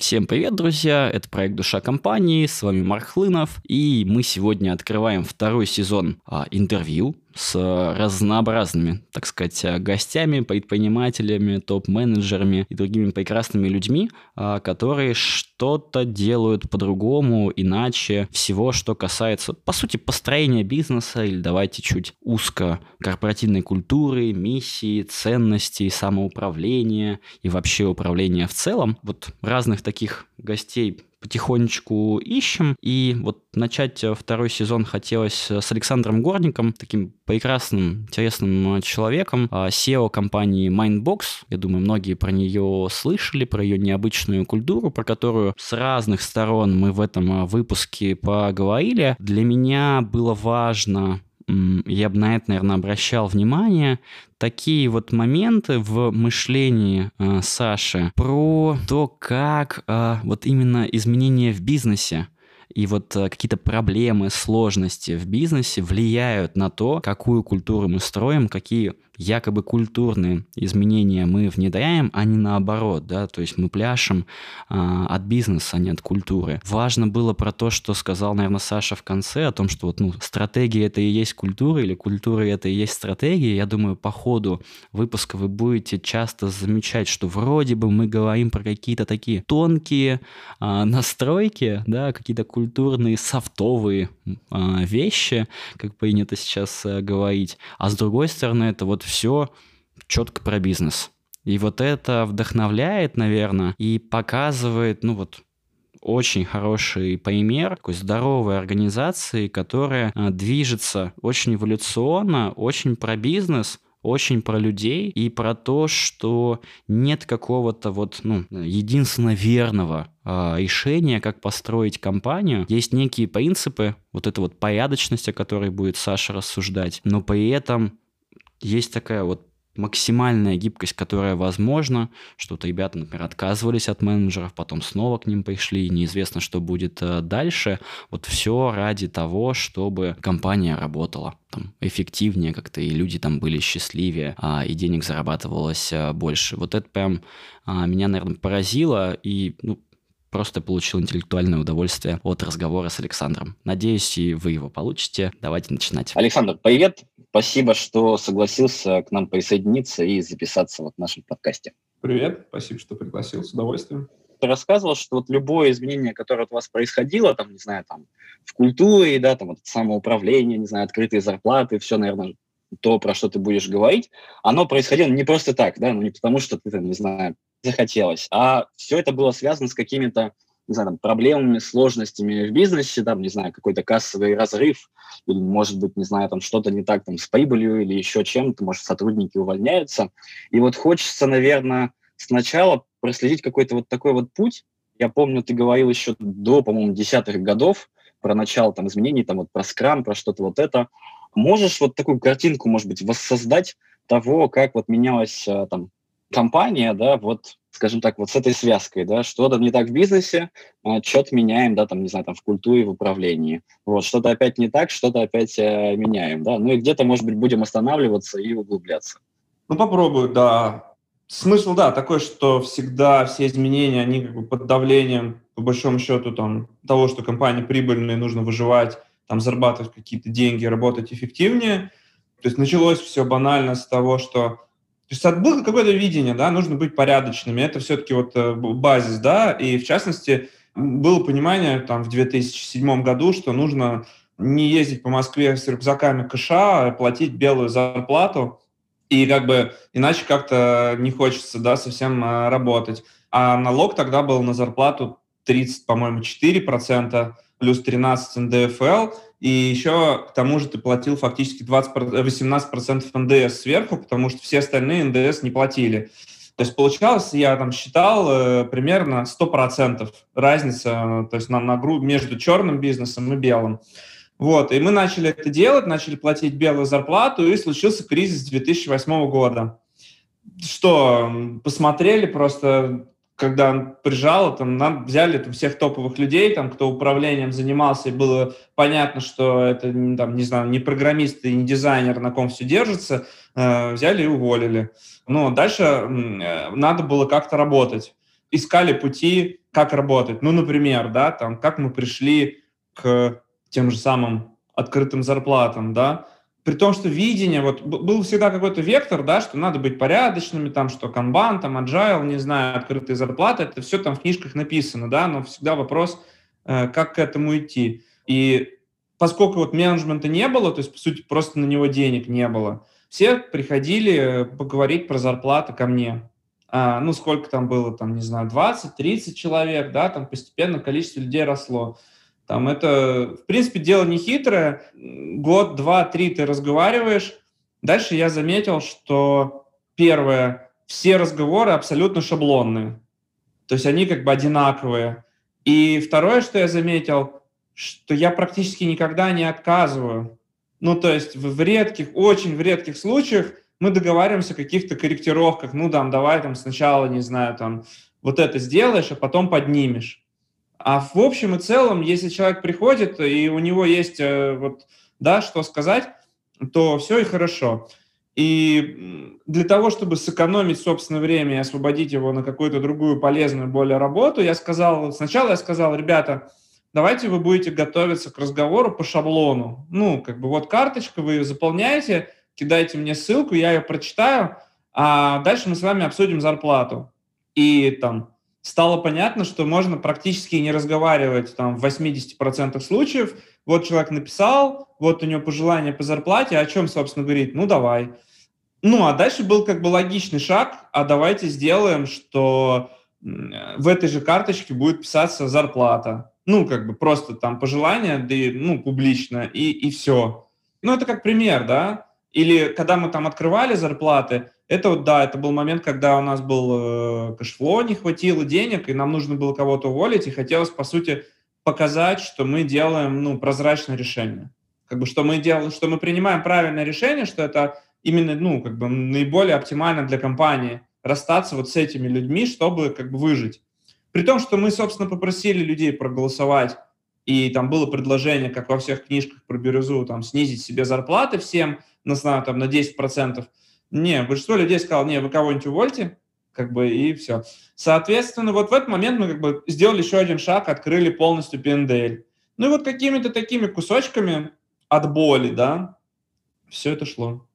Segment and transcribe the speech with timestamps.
[0.00, 1.10] Всем привет, друзья!
[1.12, 6.46] Это проект «Душа компании», с вами Марк Хлынов, и мы сегодня открываем второй сезон а,
[6.50, 7.54] интервью с
[7.96, 17.52] разнообразными, так сказать, гостями, предпринимателями, топ-менеджерами и другими прекрасными людьми, а, которые что-то делают по-другому,
[17.54, 25.02] иначе всего, что касается, по сути, построения бизнеса или давайте чуть узко корпоративной культуры, миссии,
[25.02, 28.98] ценностей, самоуправления и вообще управления в целом.
[29.02, 32.76] Вот разных таких гостей потихонечку ищем.
[32.80, 38.80] И вот начать э, второй сезон хотелось э, с Александром Горником, таким прекрасным, интересным э,
[38.80, 41.44] человеком, SEO компании Mindbox.
[41.50, 46.78] Я думаю, многие про нее слышали, про ее необычную культуру, про которую с разных сторон
[46.78, 49.16] мы в этом выпуске поговорили.
[49.18, 51.20] Для меня было важно
[51.86, 53.98] я бы на это, наверное, обращал внимание,
[54.38, 61.60] такие вот моменты в мышлении э, Саши про то, как э, вот именно изменения в
[61.60, 62.28] бизнесе
[62.74, 68.48] и вот э, какие-то проблемы, сложности в бизнесе влияют на то, какую культуру мы строим,
[68.48, 74.24] какие якобы культурные изменения мы внедряем, а не наоборот, да, то есть мы пляшем
[74.70, 76.60] а, от бизнеса, а не от культуры.
[76.64, 80.14] Важно было про то, что сказал, наверное, Саша в конце, о том, что вот, ну,
[80.22, 83.54] стратегия это и есть культура, или культура это и есть стратегия.
[83.54, 84.62] Я думаю, по ходу
[84.92, 90.22] выпуска вы будете часто замечать, что вроде бы мы говорим про какие-то такие тонкие
[90.60, 94.08] а, настройки, да, какие-то культурные софтовые
[94.50, 95.46] а, вещи,
[95.76, 99.50] как принято сейчас а, говорить, а с другой стороны это вот все
[100.06, 101.10] четко про бизнес.
[101.44, 105.42] И вот это вдохновляет, наверное, и показывает, ну вот,
[106.00, 114.40] очень хороший пример такой здоровой организации, которая а, движется очень эволюционно, очень про бизнес, очень
[114.40, 121.42] про людей и про то, что нет какого-то вот, ну, единственно верного э, решения, как
[121.42, 122.64] построить компанию.
[122.68, 127.98] Есть некие принципы, вот эта вот порядочность, о которой будет Саша рассуждать, но при этом
[128.60, 132.10] есть такая вот максимальная гибкость, которая возможна.
[132.36, 137.20] Что-то ребята, например, отказывались от менеджеров, потом снова к ним пришли, неизвестно, что будет э,
[137.20, 137.78] дальше.
[138.10, 144.34] Вот все ради того, чтобы компания работала там, эффективнее как-то, и люди там были счастливее,
[144.38, 146.56] а, и денег зарабатывалось а, больше.
[146.56, 147.22] Вот это прям
[147.64, 149.80] а, меня, наверное, поразило, и ну,
[150.30, 153.56] просто получил интеллектуальное удовольствие от разговора с Александром.
[153.64, 155.32] Надеюсь, и вы его получите.
[155.40, 156.12] Давайте начинать.
[156.14, 157.04] Александр, привет.
[157.30, 161.72] Спасибо, что согласился к нам присоединиться и записаться вот в нашем подкасте.
[162.00, 164.08] Привет, спасибо, что пригласил, с удовольствием.
[164.40, 168.06] Ты рассказывал, что вот любое изменение, которое у вас происходило, там, не знаю, там,
[168.44, 172.34] в культуре, да, там, вот самоуправление, не знаю, открытые зарплаты, все, наверное,
[172.80, 174.10] то, про что ты будешь говорить,
[174.42, 178.28] оно происходило не просто так, да, ну не потому, что ты, там, не знаю, захотелось,
[178.30, 180.32] а все это было связано с какими-то
[180.70, 184.88] не знаю, там, проблемами, сложностями в бизнесе, там, не знаю, какой-то кассовый разрыв,
[185.26, 188.64] или, может быть, не знаю, там что-то не так там с прибылью или еще чем-то,
[188.64, 190.10] может, сотрудники увольняются.
[190.52, 194.64] И вот хочется, наверное, сначала проследить какой-то вот такой вот путь.
[194.96, 199.48] Я помню, ты говорил еще до, по-моему, десятых годов про начало там изменений, там вот
[199.50, 200.86] про скрам, про что-то вот это.
[201.34, 203.76] Можешь вот такую картинку, может быть, воссоздать
[204.06, 205.90] того, как вот менялась а, там
[206.32, 210.50] компания, да, вот скажем так, вот с этой связкой, да, что-то не так в бизнесе,
[210.84, 213.62] а, что-то меняем, да, там, не знаю, там, в культуре, в управлении.
[213.86, 216.58] Вот, что-то опять не так, что-то опять э, меняем, да.
[216.58, 219.18] Ну и где-то, может быть, будем останавливаться и углубляться.
[219.68, 220.94] Ну, попробую, да.
[221.28, 226.32] Смысл, да, такой, что всегда все изменения, они как бы под давлением, по большому счету,
[226.32, 228.98] там, того, что компания прибыльная, нужно выживать,
[229.30, 231.92] там, зарабатывать какие-то деньги, работать эффективнее.
[232.42, 234.58] То есть началось все банально с того, что
[235.08, 239.52] то есть было какое-то видение, да, нужно быть порядочными, это все-таки вот э, базис, да,
[239.52, 244.04] и в частности было понимание там в 2007 году, что нужно
[244.36, 248.60] не ездить по Москве с рюкзаками кэша, а платить белую зарплату,
[249.10, 253.04] и как бы иначе как-то не хочется, да, совсем э, работать.
[253.30, 259.08] А налог тогда был на зарплату 30, по-моему, 4%, плюс 13 НДФЛ,
[259.38, 264.58] и еще к тому же ты платил фактически 20, 18% НДС сверху, потому что все
[264.58, 266.10] остальные НДС не платили.
[266.56, 272.38] То есть получалось, я там считал, э, примерно 100% разница то есть на, на между
[272.38, 273.80] черным бизнесом и белым.
[274.36, 279.80] Вот, и мы начали это делать, начали платить белую зарплату, и случился кризис 2008 года.
[280.62, 281.30] Что,
[281.62, 283.09] посмотрели просто
[283.40, 288.12] когда он прижал, там, нам взяли там, всех топовых людей, там, кто управлением занимался, и
[288.12, 292.64] было понятно, что это, там, не знаю, не программист и не дизайнер, на ком все
[292.64, 293.26] держится,
[293.56, 294.90] э, взяли и уволили.
[295.26, 298.14] Ну, дальше э, надо было как-то работать.
[298.52, 300.42] искали пути, как работать.
[300.42, 302.64] Ну, например, да, там, как мы пришли
[302.94, 303.40] к
[303.70, 306.26] тем же самым открытым зарплатам, да,
[306.70, 310.88] при том, что видение, вот был всегда какой-то вектор, да, что надо быть порядочными, там,
[310.88, 315.26] что канбан, там, agile, не знаю, открытые зарплаты, это все там в книжках написано, да,
[315.26, 316.24] но всегда вопрос,
[316.66, 318.04] э, как к этому идти.
[318.28, 318.78] И
[319.18, 322.86] поскольку вот менеджмента не было, то есть, по сути, просто на него денег не было,
[323.08, 326.30] все приходили э, поговорить про зарплаты ко мне.
[326.68, 331.42] А, ну, сколько там было, там, не знаю, 20-30 человек, да, там постепенно количество людей
[331.42, 331.98] росло.
[332.50, 334.82] Там это, в принципе, дело не хитрое.
[334.92, 337.32] Год, два, три ты разговариваешь.
[337.80, 343.00] Дальше я заметил, что первое, все разговоры абсолютно шаблонные.
[343.68, 345.22] То есть они как бы одинаковые.
[345.64, 347.40] И второе, что я заметил,
[347.72, 350.36] что я практически никогда не отказываю.
[350.80, 355.72] Ну, то есть в, редких, очень в редких случаях мы договариваемся о каких-то корректировках.
[355.72, 357.84] Ну, там, давай там сначала, не знаю, там,
[358.22, 360.24] вот это сделаешь, а потом поднимешь.
[360.82, 364.86] А в общем и целом, если человек приходит, и у него есть э, вот,
[365.18, 366.08] да, что сказать,
[366.72, 367.88] то все и хорошо.
[368.34, 373.98] И для того, чтобы сэкономить собственное время и освободить его на какую-то другую полезную более
[373.98, 376.50] работу, я сказал, сначала я сказал, ребята,
[376.94, 379.86] давайте вы будете готовиться к разговору по шаблону.
[379.90, 384.56] Ну, как бы вот карточка, вы ее заполняете, кидайте мне ссылку, я ее прочитаю,
[384.94, 387.12] а дальше мы с вами обсудим зарплату.
[387.54, 388.30] И там
[388.62, 393.34] стало понятно, что можно практически не разговаривать там, в 80% случаев.
[393.66, 398.12] Вот человек написал, вот у него пожелание по зарплате, о чем, собственно, говорит, ну давай.
[398.82, 402.90] Ну, а дальше был как бы логичный шаг, а давайте сделаем, что
[403.20, 406.32] в этой же карточке будет писаться зарплата.
[406.46, 410.48] Ну, как бы просто там пожелание, да и, ну, публично, и, и все.
[410.82, 412.06] Ну, это как пример, да?
[412.32, 416.40] Или когда мы там открывали зарплаты, это вот, да, это был момент, когда у нас
[416.40, 420.84] был э, кэшфло, не хватило денег, и нам нужно было кого-то уволить, и хотелось, по
[420.84, 421.24] сути,
[421.64, 424.52] показать, что мы делаем, ну, прозрачное решение.
[424.86, 428.78] Как бы, что мы делаем, что мы принимаем правильное решение, что это именно, ну, как
[428.78, 433.62] бы наиболее оптимально для компании расстаться вот с этими людьми, чтобы как бы выжить.
[434.12, 436.76] При том, что мы, собственно, попросили людей проголосовать,
[437.26, 441.80] и там было предложение, как во всех книжках про бирюзу, там, снизить себе зарплаты всем,
[442.04, 443.44] на, знаю, там, на 10%,
[443.90, 446.18] не, большинство людей сказало, не, вы кого-нибудь увольте,
[446.52, 447.42] как бы, и все.
[447.74, 452.24] Соответственно, вот в этот момент мы как бы сделали еще один шаг, открыли полностью PNDL.
[452.56, 454.50] Ну и вот какими-то такими кусочками
[454.88, 455.96] от боли, да,
[456.68, 457.46] все это шло.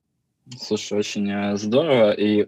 [0.59, 2.47] Слушай, очень э, здорово, и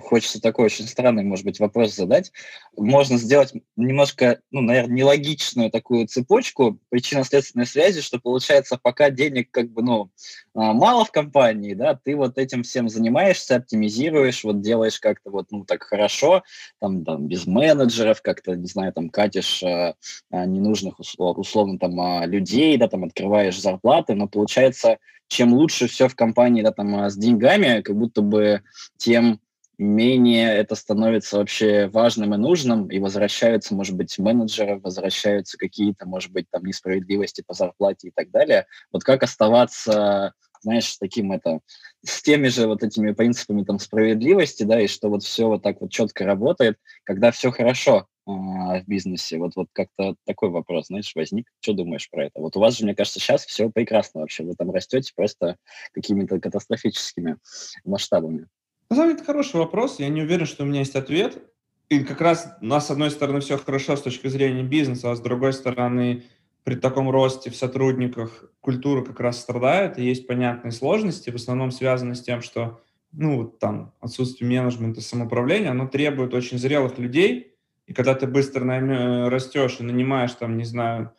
[0.00, 2.32] хочется такой очень странный, может быть, вопрос задать.
[2.76, 9.70] Можно сделать немножко, ну, наверное, нелогичную такую цепочку причинно-следственной связи, что получается, пока денег как
[9.70, 10.10] бы, ну,
[10.54, 15.46] а, мало в компании, да, ты вот этим всем занимаешься, оптимизируешь, вот делаешь как-то вот,
[15.50, 16.42] ну, так хорошо,
[16.80, 19.94] там, там без менеджеров, как-то, не знаю, там, катишь а,
[20.30, 24.98] а ненужных, условно, там, людей, да, там, открываешь зарплаты, но получается,
[25.28, 28.62] чем лучше все в компании, да, там, с деньгами, как будто бы
[28.96, 29.40] тем
[29.78, 36.32] менее это становится вообще важным и нужным, и возвращаются, может быть, менеджеры, возвращаются какие-то, может
[36.32, 38.66] быть, там несправедливости по зарплате и так далее.
[38.92, 41.60] Вот как оставаться, знаешь, таким это,
[42.04, 45.80] с теми же вот этими принципами там справедливости, да, и что вот все вот так
[45.80, 49.38] вот четко работает, когда все хорошо э, в бизнесе.
[49.38, 51.48] Вот, вот как-то такой вопрос, знаешь, возник.
[51.60, 52.40] Что думаешь про это?
[52.40, 54.42] Вот у вас же, мне кажется, сейчас все прекрасно вообще.
[54.42, 55.56] Вы там растете просто
[55.92, 57.36] какими-то катастрофическими
[57.84, 58.48] масштабами.
[58.90, 59.98] На самом деле, это хороший вопрос.
[59.98, 61.42] Я не уверен, что у меня есть ответ.
[61.88, 65.16] И как раз у нас, с одной стороны, все хорошо с точки зрения бизнеса, а
[65.16, 66.24] с другой стороны,
[66.64, 71.70] при таком росте в сотрудниках культура как раз страдает, и есть понятные сложности, в основном
[71.70, 72.80] связаны с тем, что
[73.12, 77.54] ну, вот там отсутствие менеджмента, самоуправления, оно требует очень зрелых людей,
[77.86, 79.28] и когда ты быстро найм...
[79.28, 81.12] растешь и нанимаешь, там, не знаю,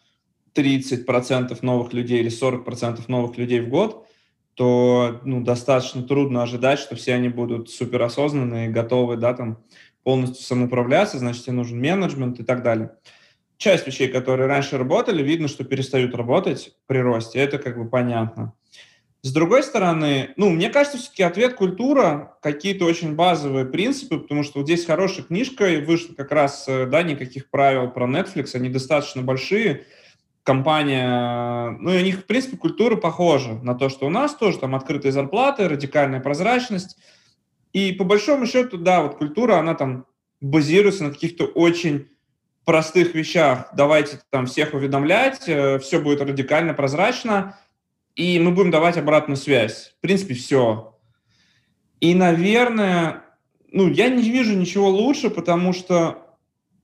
[0.54, 4.08] 30% новых людей или 40% новых людей в год,
[4.60, 9.64] то ну, достаточно трудно ожидать, что все они будут суперосознанные, готовы, да, там,
[10.04, 12.92] полностью самоуправляться, значит, тебе нужен менеджмент и так далее.
[13.56, 18.52] Часть вещей, которые раньше работали, видно, что перестают работать при росте, это как бы понятно.
[19.22, 24.60] С другой стороны, ну, мне кажется, все-таки ответ культура, какие-то очень базовые принципы, потому что
[24.60, 28.68] вот здесь хорошая книжка, и вышла как раз, э, да, никаких правил про Netflix, они
[28.68, 29.86] достаточно большие,
[30.50, 34.58] компания, ну, и у них, в принципе, культура похожа на то, что у нас тоже
[34.58, 36.98] там открытые зарплаты, радикальная прозрачность.
[37.72, 40.08] И по большому счету, да, вот культура, она там
[40.42, 42.08] базируется на каких-то очень
[42.66, 43.70] простых вещах.
[43.78, 47.56] Давайте там всех уведомлять, э, все будет радикально прозрачно,
[48.16, 49.94] и мы будем давать обратную связь.
[50.00, 50.98] В принципе, все.
[52.00, 53.22] И, наверное,
[53.72, 56.36] ну, я не вижу ничего лучше, потому что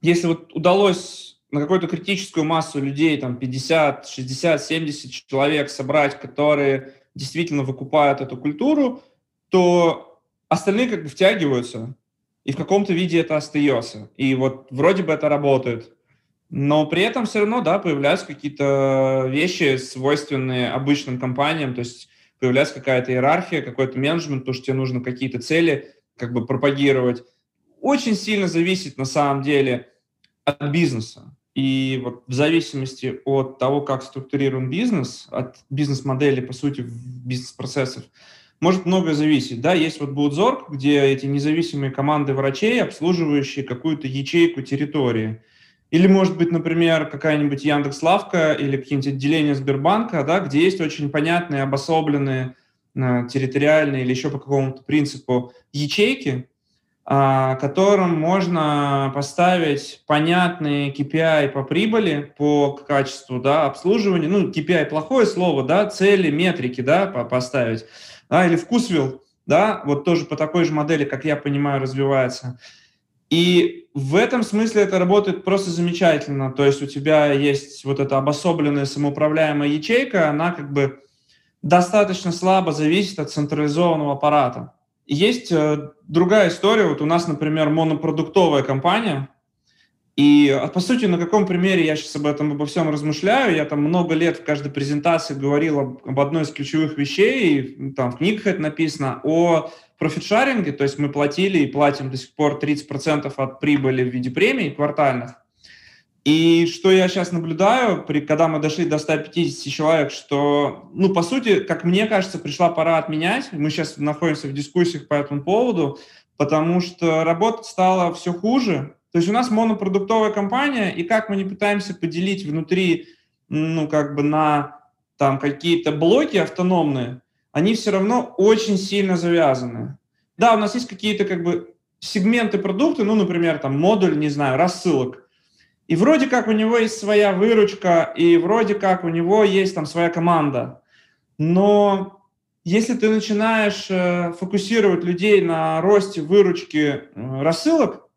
[0.02, 6.94] если вот удалось на какую-то критическую массу людей, там 50, 60, 70 человек собрать, которые
[7.16, 9.02] действительно выкупают эту культуру,
[9.50, 11.96] то остальные как бы втягиваются,
[12.44, 14.12] и в каком-то виде это остается.
[14.18, 15.96] И вот вроде бы это работает.
[16.50, 22.10] Но при этом все равно, да, появляются какие-то вещи, свойственные обычным компаниям, то есть
[22.40, 27.24] появляется какая-то иерархия, какой-то менеджмент, потому что тебе нужно какие-то цели как бы пропагировать.
[27.82, 29.90] Очень сильно зависит на самом деле
[30.44, 31.35] от бизнеса.
[31.56, 38.04] И вот в зависимости от того, как структурирован бизнес, от бизнес-модели, по сути, бизнес-процессов,
[38.60, 39.62] может многое зависеть.
[39.62, 45.42] Да, есть вот Будзорг, где эти независимые команды врачей, обслуживающие какую-то ячейку территории.
[45.92, 51.64] Или, может быть, например, какая-нибудь Яндекс.Лавка или какие-нибудь отделения Сбербанка, да, где есть очень понятные,
[51.64, 52.56] обособленные
[52.96, 56.50] э, территориальные или еще по какому-то принципу ячейки,
[57.08, 64.28] которым можно поставить понятные KPI по прибыли, по качеству да, обслуживания.
[64.28, 67.86] Ну, KPI плохое слово, да, цели, метрики да, поставить
[68.28, 72.60] да, или вкусвилл, да, вот тоже по такой же модели, как я понимаю, развивается.
[73.30, 76.52] И в этом смысле это работает просто замечательно.
[76.52, 81.02] То есть у тебя есть вот эта обособленная самоуправляемая ячейка, она как бы
[81.62, 84.74] достаточно слабо зависит от централизованного аппарата.
[85.06, 86.86] Есть э, другая история.
[86.88, 89.30] Вот у нас, например, монопродуктовая компания,
[90.16, 93.54] и, а, по сути, на каком примере я сейчас об этом обо всем размышляю?
[93.54, 98.12] Я там много лет в каждой презентации говорил об, об одной из ключевых вещей, там
[98.12, 102.60] в книгах это написано, о профит-шаринге, то есть мы платили и платим до сих пор
[102.62, 105.36] 30% от прибыли в виде премий квартальных.
[106.26, 111.22] И что я сейчас наблюдаю, при, когда мы дошли до 150 человек, что, ну, по
[111.22, 113.50] сути, как мне кажется, пришла пора отменять.
[113.52, 116.00] Мы сейчас находимся в дискуссиях по этому поводу,
[116.36, 121.38] потому что работать стало все хуже, то есть у нас монопродуктовая компания, и как мы
[121.38, 123.08] не пытаемся поделить внутри,
[123.48, 124.82] ну, как бы на
[125.16, 127.22] там какие-то блоки автономные,
[127.54, 129.98] они все равно очень сильно завязаны.
[130.38, 134.58] Да, у нас есть какие-то как бы сегменты продукта, ну, например, там модуль, не знаю,
[134.58, 135.25] рассылок.
[135.88, 139.86] И вроде как у него есть своя выручка, и вроде как у него есть там
[139.86, 140.82] своя команда.
[141.38, 142.22] Но
[142.64, 148.10] если ты начинаешь э, фокусировать людей на росте выручки э, рассылок,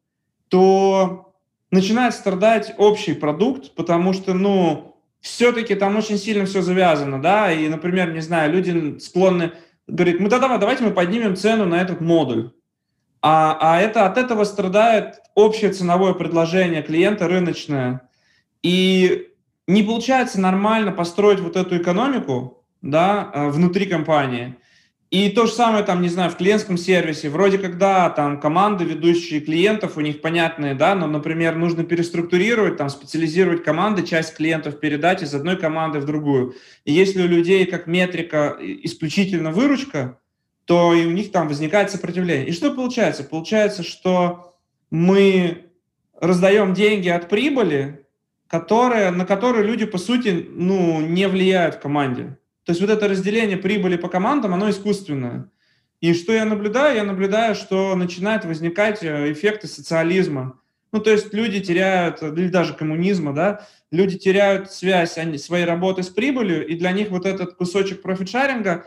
[0.49, 1.35] то
[1.71, 7.69] начинает страдать общий продукт, потому что, ну, все-таки там очень сильно все завязано, да, и,
[7.69, 9.53] например, не знаю, люди склонны
[9.87, 12.53] говорить, ну да, давай, давайте мы поднимем цену на этот модуль.
[13.21, 18.09] А, а это от этого страдает общее ценовое предложение клиента рыночное.
[18.63, 19.29] И
[19.67, 24.57] не получается нормально построить вот эту экономику да, э, внутри компании–
[25.11, 27.31] и то же самое, там, не знаю, в клиентском сервисе.
[27.31, 32.91] Вроде когда там команды, ведущие клиентов, у них понятные, да, но, например, нужно переструктурировать, там,
[32.91, 36.57] специализировать команды, часть клиентов передать из одной команды в другую.
[36.85, 40.19] И если у людей как метрика исключительно выручка,
[40.69, 42.47] то и у них там возникает сопротивление.
[42.47, 43.25] И что получается?
[43.25, 44.55] Получается, что
[44.91, 45.71] мы
[46.21, 48.07] раздаем деньги от прибыли,
[48.49, 52.37] которые, на которые люди, по сути, ну, не влияют в команде.
[52.65, 55.51] То есть вот это разделение прибыли по командам, оно искусственное.
[56.03, 56.97] И что я наблюдаю?
[56.97, 60.61] Я наблюдаю, что начинают возникать э, эффекты социализма.
[60.93, 66.03] Ну, то есть люди теряют, или даже коммунизма, да, люди теряют связь они, своей работы
[66.03, 68.85] с прибылью, и для них вот этот кусочек профит-шаринга,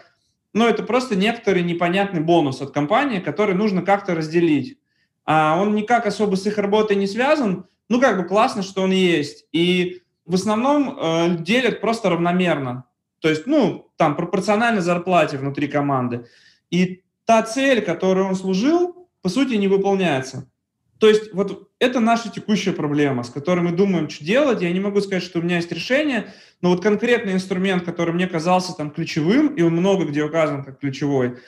[0.54, 4.78] ну, это просто некоторый непонятный бонус от компании, который нужно как-то разделить.
[5.26, 8.92] А он никак особо с их работой не связан, ну, как бы классно, что он
[8.92, 9.46] есть.
[9.52, 12.86] И в основном э, делят просто равномерно.
[13.20, 16.26] То есть, ну, там пропорционально зарплате внутри команды.
[16.70, 20.50] И та цель, которой он служил, по сути, не выполняется.
[21.02, 24.62] То есть вот это наша текущая проблема, с которой мы думаем, что делать.
[24.62, 26.32] Я не могу сказать, что у меня есть решение,
[26.62, 30.80] но вот конкретный инструмент, который мне казался там ключевым, и он много где указан как
[30.80, 31.40] ключевой,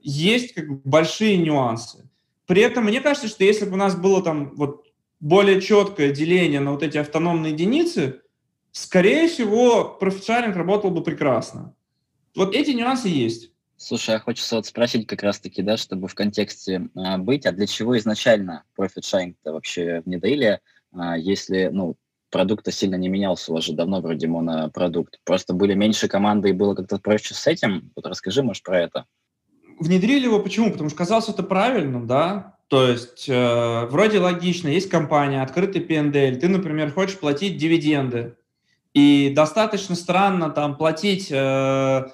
[0.00, 2.08] есть как бы большие нюансы.
[2.46, 4.86] При этом мне кажется, что если бы у нас было там вот
[5.20, 8.22] более четкое деление на вот эти автономные единицы,
[8.72, 11.74] скорее всего, профишаринг работал бы прекрасно.
[12.34, 13.52] Вот эти нюансы есть.
[13.82, 17.66] Слушай, а хочется вот спросить как раз-таки, да, чтобы в контексте а, быть, а для
[17.66, 20.60] чего изначально профит-шаринг-то вообще внедрили,
[20.92, 21.96] а, если, ну,
[22.30, 26.52] продукт сильно не менялся, у вас же давно вроде монопродукт, просто были меньше команды и
[26.52, 27.90] было как-то проще с этим?
[27.96, 29.06] Вот расскажи, может, про это.
[29.78, 30.70] Внедрили его почему?
[30.70, 36.36] Потому что казалось это правильным, да, то есть э, вроде логично, есть компания, открытый PNDL,
[36.36, 38.36] ты, например, хочешь платить дивиденды,
[38.92, 42.04] и достаточно странно там платить э,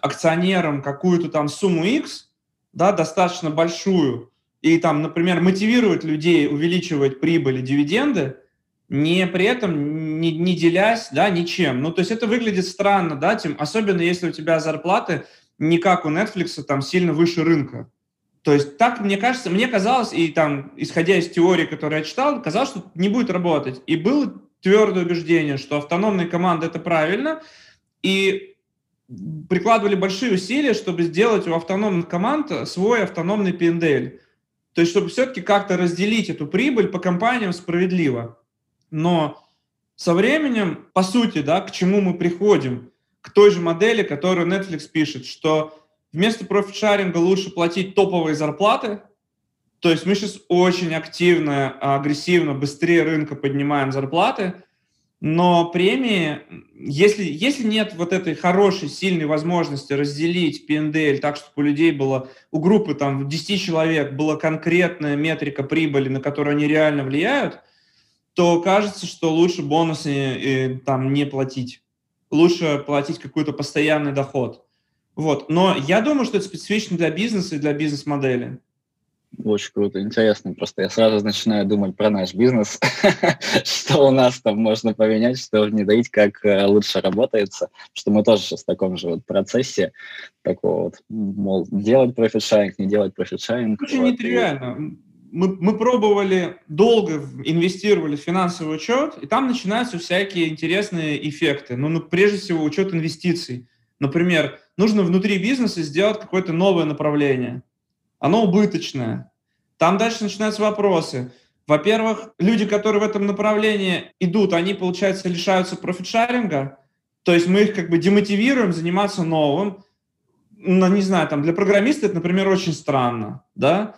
[0.00, 2.30] акционерам какую-то там сумму X,
[2.72, 8.36] да, достаточно большую, и там, например, мотивировать людей увеличивать прибыль и дивиденды,
[8.88, 11.82] не при этом не, не делясь да, ничем.
[11.82, 15.24] Ну, то есть это выглядит странно, да, тем, особенно если у тебя зарплаты
[15.58, 17.88] не как у Netflix, там сильно выше рынка.
[18.42, 22.42] То есть так, мне кажется, мне казалось, и там, исходя из теории, которую я читал,
[22.42, 23.80] казалось, что не будет работать.
[23.86, 27.40] И было твердое убеждение, что автономные команды– это правильно,
[28.02, 28.51] и
[29.48, 34.18] прикладывали большие усилия, чтобы сделать у автономных команд свой автономный PNDL.
[34.74, 38.38] То есть, чтобы все-таки как-то разделить эту прибыль по компаниям справедливо.
[38.90, 39.44] Но
[39.96, 42.90] со временем, по сути, да, к чему мы приходим?
[43.20, 45.78] К той же модели, которую Netflix пишет, что
[46.12, 49.02] вместо профит-шаринга лучше платить топовые зарплаты.
[49.80, 54.54] То есть мы сейчас очень активно, агрессивно, быстрее рынка поднимаем зарплаты,
[55.24, 56.40] но премии,
[56.74, 62.28] если, если нет вот этой хорошей, сильной возможности разделить PNDL так, чтобы у людей было,
[62.50, 67.60] у группы там 10 человек была конкретная метрика прибыли, на которую они реально влияют,
[68.34, 71.82] то кажется, что лучше бонусы э, там не платить.
[72.32, 74.66] Лучше платить какой-то постоянный доход.
[75.14, 75.48] Вот.
[75.48, 78.58] Но я думаю, что это специфично для бизнеса и для бизнес-модели.
[79.44, 80.54] Очень круто, интересно.
[80.54, 82.78] Просто я сразу начинаю думать про наш бизнес,
[83.64, 88.42] что у нас там можно поменять, что внедрить, как э, лучше работается, что мы тоже
[88.42, 89.92] сейчас в таком же вот процессе,
[90.42, 93.82] такого вот, мол, делать профит-шаринг, не делать профит-шаринг.
[93.82, 94.96] Очень вот, нетривиально
[95.32, 101.76] мы, мы пробовали, долго инвестировали в финансовый учет, и там начинаются всякие интересные эффекты.
[101.76, 103.66] Ну, ну, прежде всего, учет инвестиций.
[103.98, 107.62] Например, нужно внутри бизнеса сделать какое-то новое направление.
[108.22, 109.32] Оно убыточное.
[109.78, 111.32] Там дальше начинаются вопросы.
[111.66, 116.78] Во-первых, люди, которые в этом направлении идут, они, получается, лишаются профит-шаринга,
[117.24, 119.82] то есть мы их как бы демотивируем заниматься новым.
[120.56, 123.96] Ну, не знаю, там для программиста это, например, очень странно, да,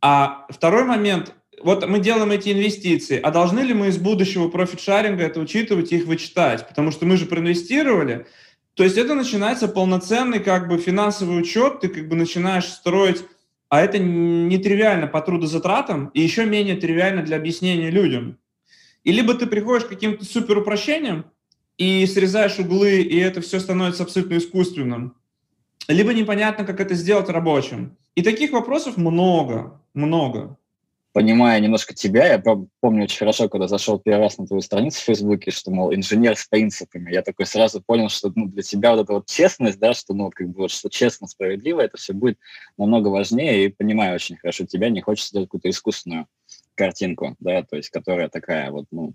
[0.00, 5.22] а второй момент, вот мы делаем эти инвестиции, а должны ли мы из будущего профит-шаринга
[5.22, 6.66] это учитывать и их вычитать?
[6.66, 8.26] Потому что мы же проинвестировали.
[8.72, 13.22] То есть это начинается полноценный как бы финансовый учет, ты как бы начинаешь строить,
[13.68, 18.38] а это нетривиально по трудозатратам и еще менее тривиально для объяснения людям.
[19.04, 21.26] И либо ты приходишь к каким-то супер упрощениям
[21.78, 25.14] и срезаешь углы, и это все становится абсолютно искусственным,
[25.88, 27.96] либо непонятно, как это сделать рабочим.
[28.14, 30.58] И таких вопросов много, много.
[31.16, 32.42] Понимая немножко тебя, я
[32.80, 36.36] помню очень хорошо, когда зашел первый раз на твою страницу в Фейсбуке, что, мол, инженер
[36.36, 37.10] с принципами.
[37.10, 40.28] Я такой сразу понял, что ну, для тебя вот эта вот честность, да, что, ну,
[40.28, 42.38] как бы, вот, что честно, справедливо, это все будет
[42.76, 43.64] намного важнее.
[43.64, 46.26] И понимаю очень хорошо тебя, не хочется делать какую-то искусственную
[46.74, 49.14] картинку, да, то есть, которая такая вот, ну,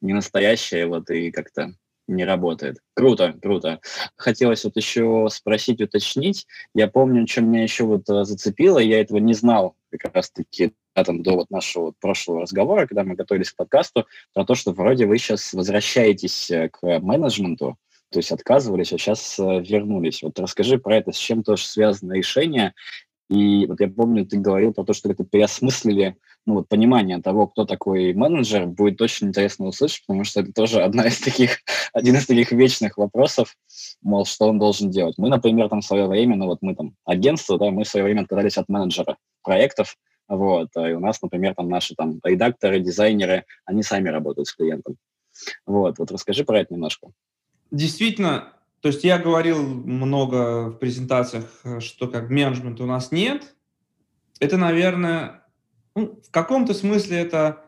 [0.00, 1.74] не настоящая, вот, и как-то
[2.08, 2.78] не работает.
[2.94, 3.80] Круто, круто.
[4.16, 6.46] Хотелось вот еще спросить, уточнить.
[6.74, 11.22] Я помню, что меня еще вот э, зацепило, я этого не знал как раз-таки там,
[11.22, 15.06] до вот нашего вот прошлого разговора, когда мы готовились к подкасту, про то, что вроде
[15.06, 17.76] вы сейчас возвращаетесь э, к менеджменту,
[18.10, 20.22] то есть отказывались, а сейчас э, вернулись.
[20.22, 22.74] Вот расскажи про это, с чем тоже связано решение,
[23.32, 27.46] и вот я помню, ты говорил про то, что это переосмыслили ну, вот, понимание того,
[27.46, 31.60] кто такой менеджер, будет очень интересно услышать, потому что это тоже одна из таких,
[31.94, 33.56] один из таких вечных вопросов,
[34.02, 35.14] мол, что он должен делать.
[35.16, 38.04] Мы, например, там в свое время, ну вот мы там агентство, да, мы в свое
[38.04, 39.96] время отказались от менеджера проектов,
[40.28, 44.96] вот, и у нас, например, там наши там редакторы, дизайнеры, они сами работают с клиентом.
[45.66, 47.08] Вот, вот расскажи про это немножко.
[47.70, 51.44] Действительно, то есть я говорил много в презентациях,
[51.80, 53.54] что как менеджмента у нас нет.
[54.40, 55.44] Это, наверное,
[55.94, 57.64] ну, в каком-то смысле это,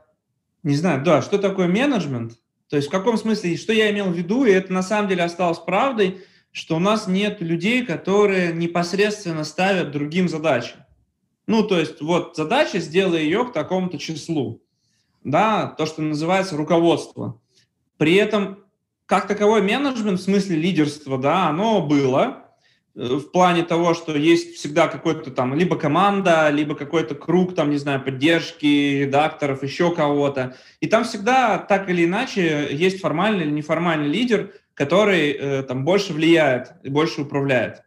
[0.63, 2.39] не знаю, да, что такое менеджмент?
[2.69, 5.23] То есть в каком смысле, что я имел в виду, и это на самом деле
[5.23, 10.75] осталось правдой, что у нас нет людей, которые непосредственно ставят другим задачи.
[11.47, 14.63] Ну, то есть вот задача, сделай ее к такому-то числу.
[15.23, 17.41] Да, то, что называется руководство.
[17.97, 18.65] При этом
[19.07, 22.45] как таковой менеджмент, в смысле лидерства, да, оно было
[22.95, 27.71] э, в плане того, что есть всегда какой-то там либо команда, либо какой-то круг, там,
[27.71, 30.57] не знаю, поддержки, редакторов, еще кого-то.
[30.81, 36.15] И там всегда так или иначе есть формальный или неформальный лидер, который э, там больше
[36.15, 37.83] влияет и больше управляет.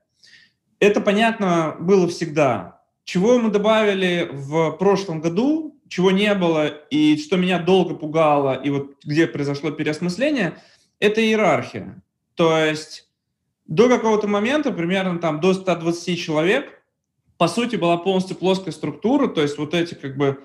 [0.79, 2.76] Это, понятно, было всегда.
[3.07, 8.69] Чего мы добавили в прошлом году, чего не было, и что меня долго пугало, и
[8.69, 10.61] вот где произошло переосмысление–
[10.99, 12.03] это иерархия.
[12.35, 13.07] То есть
[13.65, 16.83] до какого-то момента, примерно там до 120 человек,
[17.37, 20.43] по сути, была полностью плоская структура, то есть вот эти как бы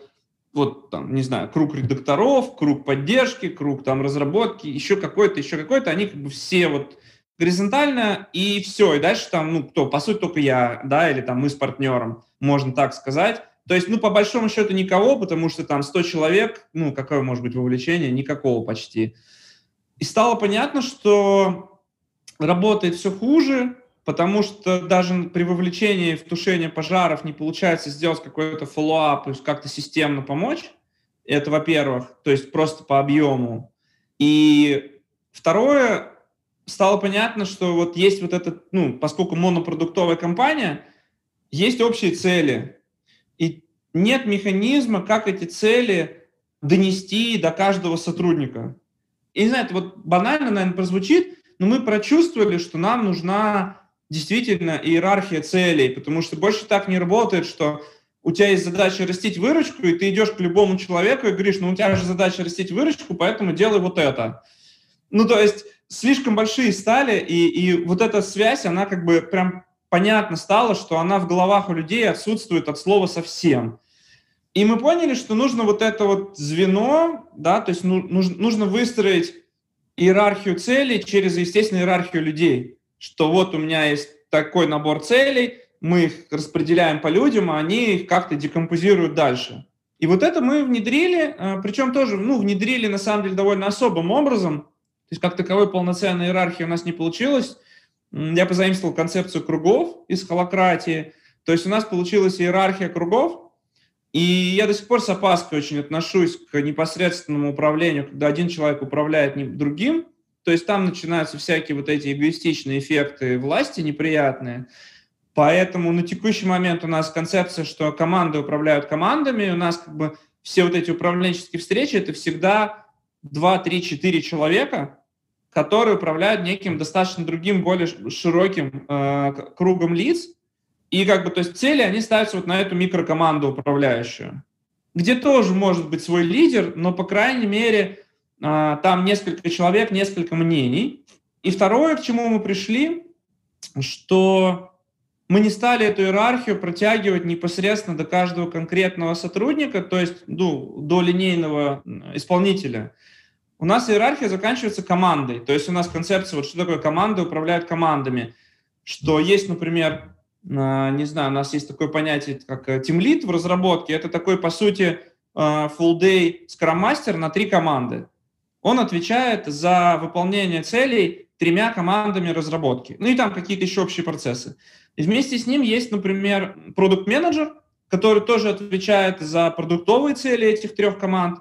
[0.52, 5.90] вот там, не знаю, круг редакторов, круг поддержки, круг там разработки, еще какой-то, еще какой-то,
[5.90, 6.96] они как бы все вот
[7.38, 11.40] горизонтально, и все, и дальше там, ну, кто, по сути, только я, да, или там
[11.40, 15.64] мы с партнером, можно так сказать, То есть, ну, по большому счету никого, потому что
[15.64, 18.10] там 100 человек, ну, какое может быть вовлечение?
[18.10, 19.14] Никакого почти.
[19.98, 21.80] И стало понятно, что
[22.38, 28.66] работает все хуже, потому что даже при вовлечении в тушение пожаров не получается сделать какой-то
[28.66, 30.72] follow-up, то есть как-то системно помочь.
[31.24, 33.72] Это, во-первых, то есть просто по объему.
[34.18, 36.11] И второе,
[36.72, 40.84] стало понятно, что вот есть вот этот, ну, поскольку монопродуктовая компания,
[41.50, 42.78] есть общие цели.
[43.38, 46.26] И нет механизма, как эти цели
[46.62, 48.76] донести до каждого сотрудника.
[49.34, 54.80] И, не знаю, это вот банально, наверное, прозвучит, но мы прочувствовали, что нам нужна действительно
[54.82, 57.82] иерархия целей, потому что больше так не работает, что
[58.22, 61.70] у тебя есть задача растить выручку, и ты идешь к любому человеку и говоришь, ну
[61.70, 64.42] у тебя же задача растить выручку, поэтому делай вот это.
[65.10, 69.64] Ну, то есть слишком большие стали, и, и вот эта связь, она как бы прям
[69.88, 73.78] понятно стала, что она в головах у людей отсутствует от слова совсем.
[74.54, 78.64] И мы поняли, что нужно вот это вот звено, да, то есть ну, нужно, нужно
[78.66, 79.34] выстроить
[79.96, 86.04] иерархию целей через, естественно, иерархию людей что вот у меня есть такой набор целей, мы
[86.04, 89.66] их распределяем по людям, а они их как-то декомпозируют дальше.
[89.98, 94.12] И вот это мы внедрили, э, причем тоже, ну, внедрили на самом деле довольно особым
[94.12, 94.68] образом,
[95.12, 97.58] то есть как таковой полноценной иерархии у нас не получилось.
[98.12, 101.12] Я позаимствовал концепцию кругов из холократии,
[101.44, 103.52] то есть у нас получилась иерархия кругов,
[104.14, 108.80] и я до сих пор с опаской очень отношусь к непосредственному управлению, когда один человек
[108.80, 110.06] управляет другим,
[110.44, 114.68] то есть там начинаются всякие вот эти эгоистичные эффекты власти неприятные.
[115.34, 120.16] Поэтому на текущий момент у нас концепция, что команды управляют командами, у нас как бы
[120.40, 122.86] все вот эти управленческие встречи, это всегда
[123.22, 124.98] 2, 3, 4 человека,
[125.52, 130.28] которые управляют неким достаточно другим, более широким э, кругом лиц.
[130.90, 134.42] И как бы, то есть цели, они ставятся вот на эту микрокоманду управляющую,
[134.94, 138.04] где тоже может быть свой лидер, но, по крайней мере,
[138.42, 141.04] а, там несколько человек, несколько мнений.
[141.42, 143.04] И второе, к чему мы пришли,
[143.80, 144.74] что
[145.28, 151.00] мы не стали эту иерархию протягивать непосредственно до каждого конкретного сотрудника, то есть ну, до
[151.00, 151.82] линейного
[152.14, 152.94] исполнителя.
[153.62, 155.38] У нас иерархия заканчивается командой.
[155.38, 158.34] То есть у нас концепция, вот что такое команда, управляют командами.
[158.82, 160.16] Что есть, например,
[160.50, 163.92] а, не знаю, у нас есть такое понятие, как Team Lead в разработке.
[163.92, 164.98] Это такой, по сути,
[165.34, 168.08] а, full day Scrum Master на три команды
[168.62, 172.96] он отвечает за выполнение целей тремя командами разработки.
[172.98, 174.56] Ну и там какие-то еще общие процессы.
[174.96, 177.54] И вместе с ним есть, например, продукт-менеджер,
[177.88, 181.40] который тоже отвечает за продуктовые цели этих трех команд.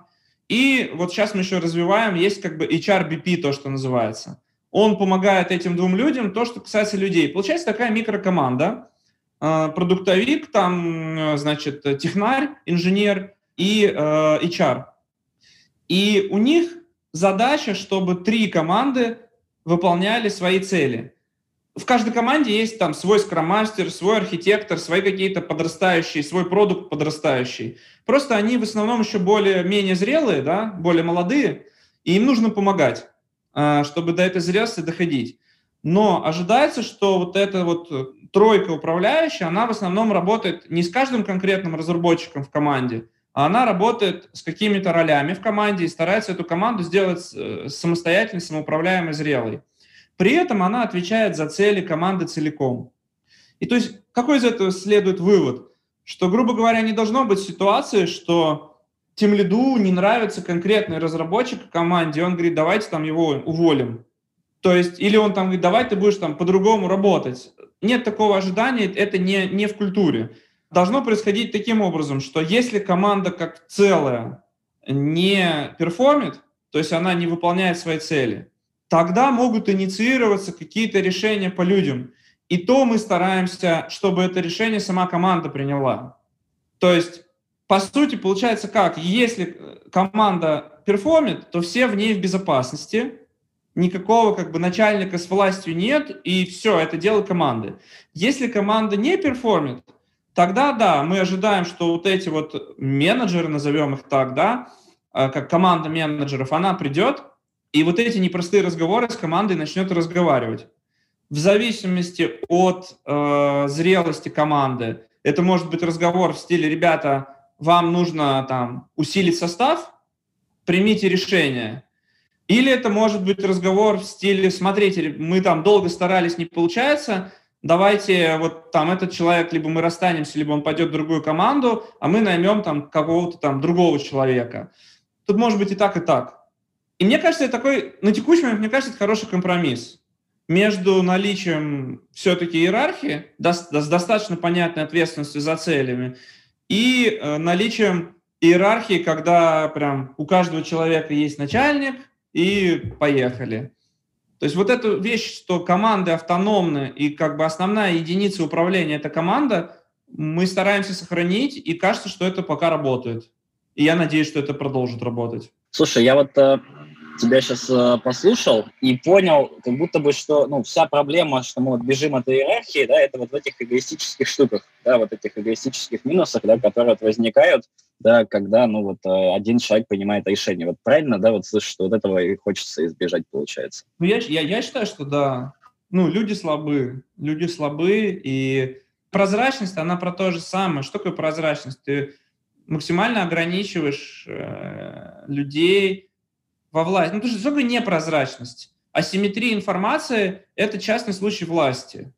[0.51, 4.41] И вот сейчас мы еще развиваем, есть как бы HRBP, то, что называется.
[4.69, 7.29] Он помогает этим двум людям, то, что касается людей.
[7.29, 8.89] Получается такая микрокоманда,
[9.39, 14.87] а, продуктовик, там, значит, технарь, инженер и э, HR.
[15.87, 16.73] И у них
[17.13, 19.19] задача, чтобы три команды
[19.63, 21.15] выполняли свои цели.
[21.75, 27.77] В каждой команде есть там свой скромастер, свой архитектор, свои какие-то подрастающие, свой продукт подрастающий.
[28.05, 31.67] Просто они в основном еще более-менее зрелые, да, более молодые,
[32.03, 33.07] и им нужно помогать,
[33.53, 35.39] а, чтобы до этой зрелости доходить.
[35.81, 37.89] Но ожидается, что вот эта вот
[38.31, 43.65] тройка управляющая, она в основном работает не с каждым конкретным разработчиком в команде, а она
[43.65, 49.61] работает с какими-то ролями в команде и старается эту команду сделать э, самостоятельной, самоуправляемой, зрелой.
[50.21, 52.93] При этом она отвечает за цели команды целиком.
[53.59, 55.71] И то есть какой из этого следует вывод?
[56.03, 58.77] Что, грубо говоря, не должно быть ситуации, что
[59.15, 64.05] тем лиду не нравится конкретный разработчик команде, он говорит, давайте там его уволим.
[64.59, 67.51] То есть, или он там говорит, давай ты будешь там по-другому работать.
[67.81, 70.35] Нет такого ожидания, это не, не в культуре
[70.69, 74.43] должно происходить таким образом, что если команда как целая
[74.87, 78.51] не перформит, то есть она не выполняет свои цели,
[78.91, 82.11] тогда могут инициироваться какие-то решения по людям.
[82.49, 86.17] И то мы стараемся, чтобы это решение сама команда приняла.
[86.77, 87.23] То есть,
[87.67, 88.97] по сути, получается как?
[88.97, 89.57] Если
[89.93, 93.13] команда перформит, то все в ней в безопасности,
[93.75, 97.75] никакого как бы начальника с властью нет, и все, это дело команды.
[98.13, 99.85] Если команда не перформит,
[100.33, 104.67] тогда да, мы ожидаем, что вот эти вот менеджеры, назовем их так, да,
[105.13, 107.30] э, как команда менеджеров, она придет,
[107.73, 110.67] и вот эти непростые разговоры с командой начнет разговаривать.
[111.29, 118.45] В зависимости от э, зрелости команды, это может быть разговор в стиле, ребята, вам нужно
[118.49, 119.93] там усилить состав,
[120.65, 121.83] примите решение.
[122.47, 127.31] Или это может быть разговор в стиле, смотрите, мы там долго старались, не получается,
[127.61, 132.09] давайте вот там этот человек, либо мы расстанемся, либо он пойдет в другую команду, а
[132.09, 134.71] мы наймем там какого-то там другого человека.
[135.25, 136.40] Тут может быть и так, и так.
[137.01, 139.99] И мне кажется, это такой, на текущий момент, мне кажется, это хороший компромисс
[140.47, 146.17] между наличием все-таки иерархии с достаточно понятной ответственностью за целями
[146.69, 151.95] и э, наличием иерархии, когда прям у каждого человека есть начальник,
[152.33, 153.73] и поехали.
[154.37, 159.09] То есть вот эту вещь, что команды автономны, и как бы основная единица управления– это
[159.09, 159.75] команда,
[160.07, 163.31] мы стараемся сохранить, и кажется, что это пока работает.
[163.73, 165.51] И я надеюсь, что это продолжит работать.
[165.71, 166.59] Слушай, я вот э,
[167.21, 171.71] тебя сейчас э, послушал и понял, как будто бы, что ну, вся проблема, что мы
[171.71, 176.03] вот бежим от иерархии, да, это вот в этих эгоистических штуках, да, вот этих эгоистических
[176.05, 177.65] минусах, да, которые вот возникают,
[177.99, 180.67] да, когда, ну, вот э, один человек принимает решение.
[180.67, 183.85] Вот правильно, да, вот слышишь, что вот этого и хочется избежать, получается?
[183.99, 185.53] Ну, я, я, я считаю, что да.
[185.89, 190.83] Ну, люди слабы, люди слабы, и прозрачность, она про то же самое.
[190.83, 191.83] Что такое прозрачность?
[191.83, 192.15] Ты
[192.65, 196.10] максимально ограничиваешь э, людей,
[196.71, 197.13] во власти.
[197.13, 198.73] Ну, потому что такое непрозрачность.
[198.91, 202.13] Асимметрия информации– это частный случай власти.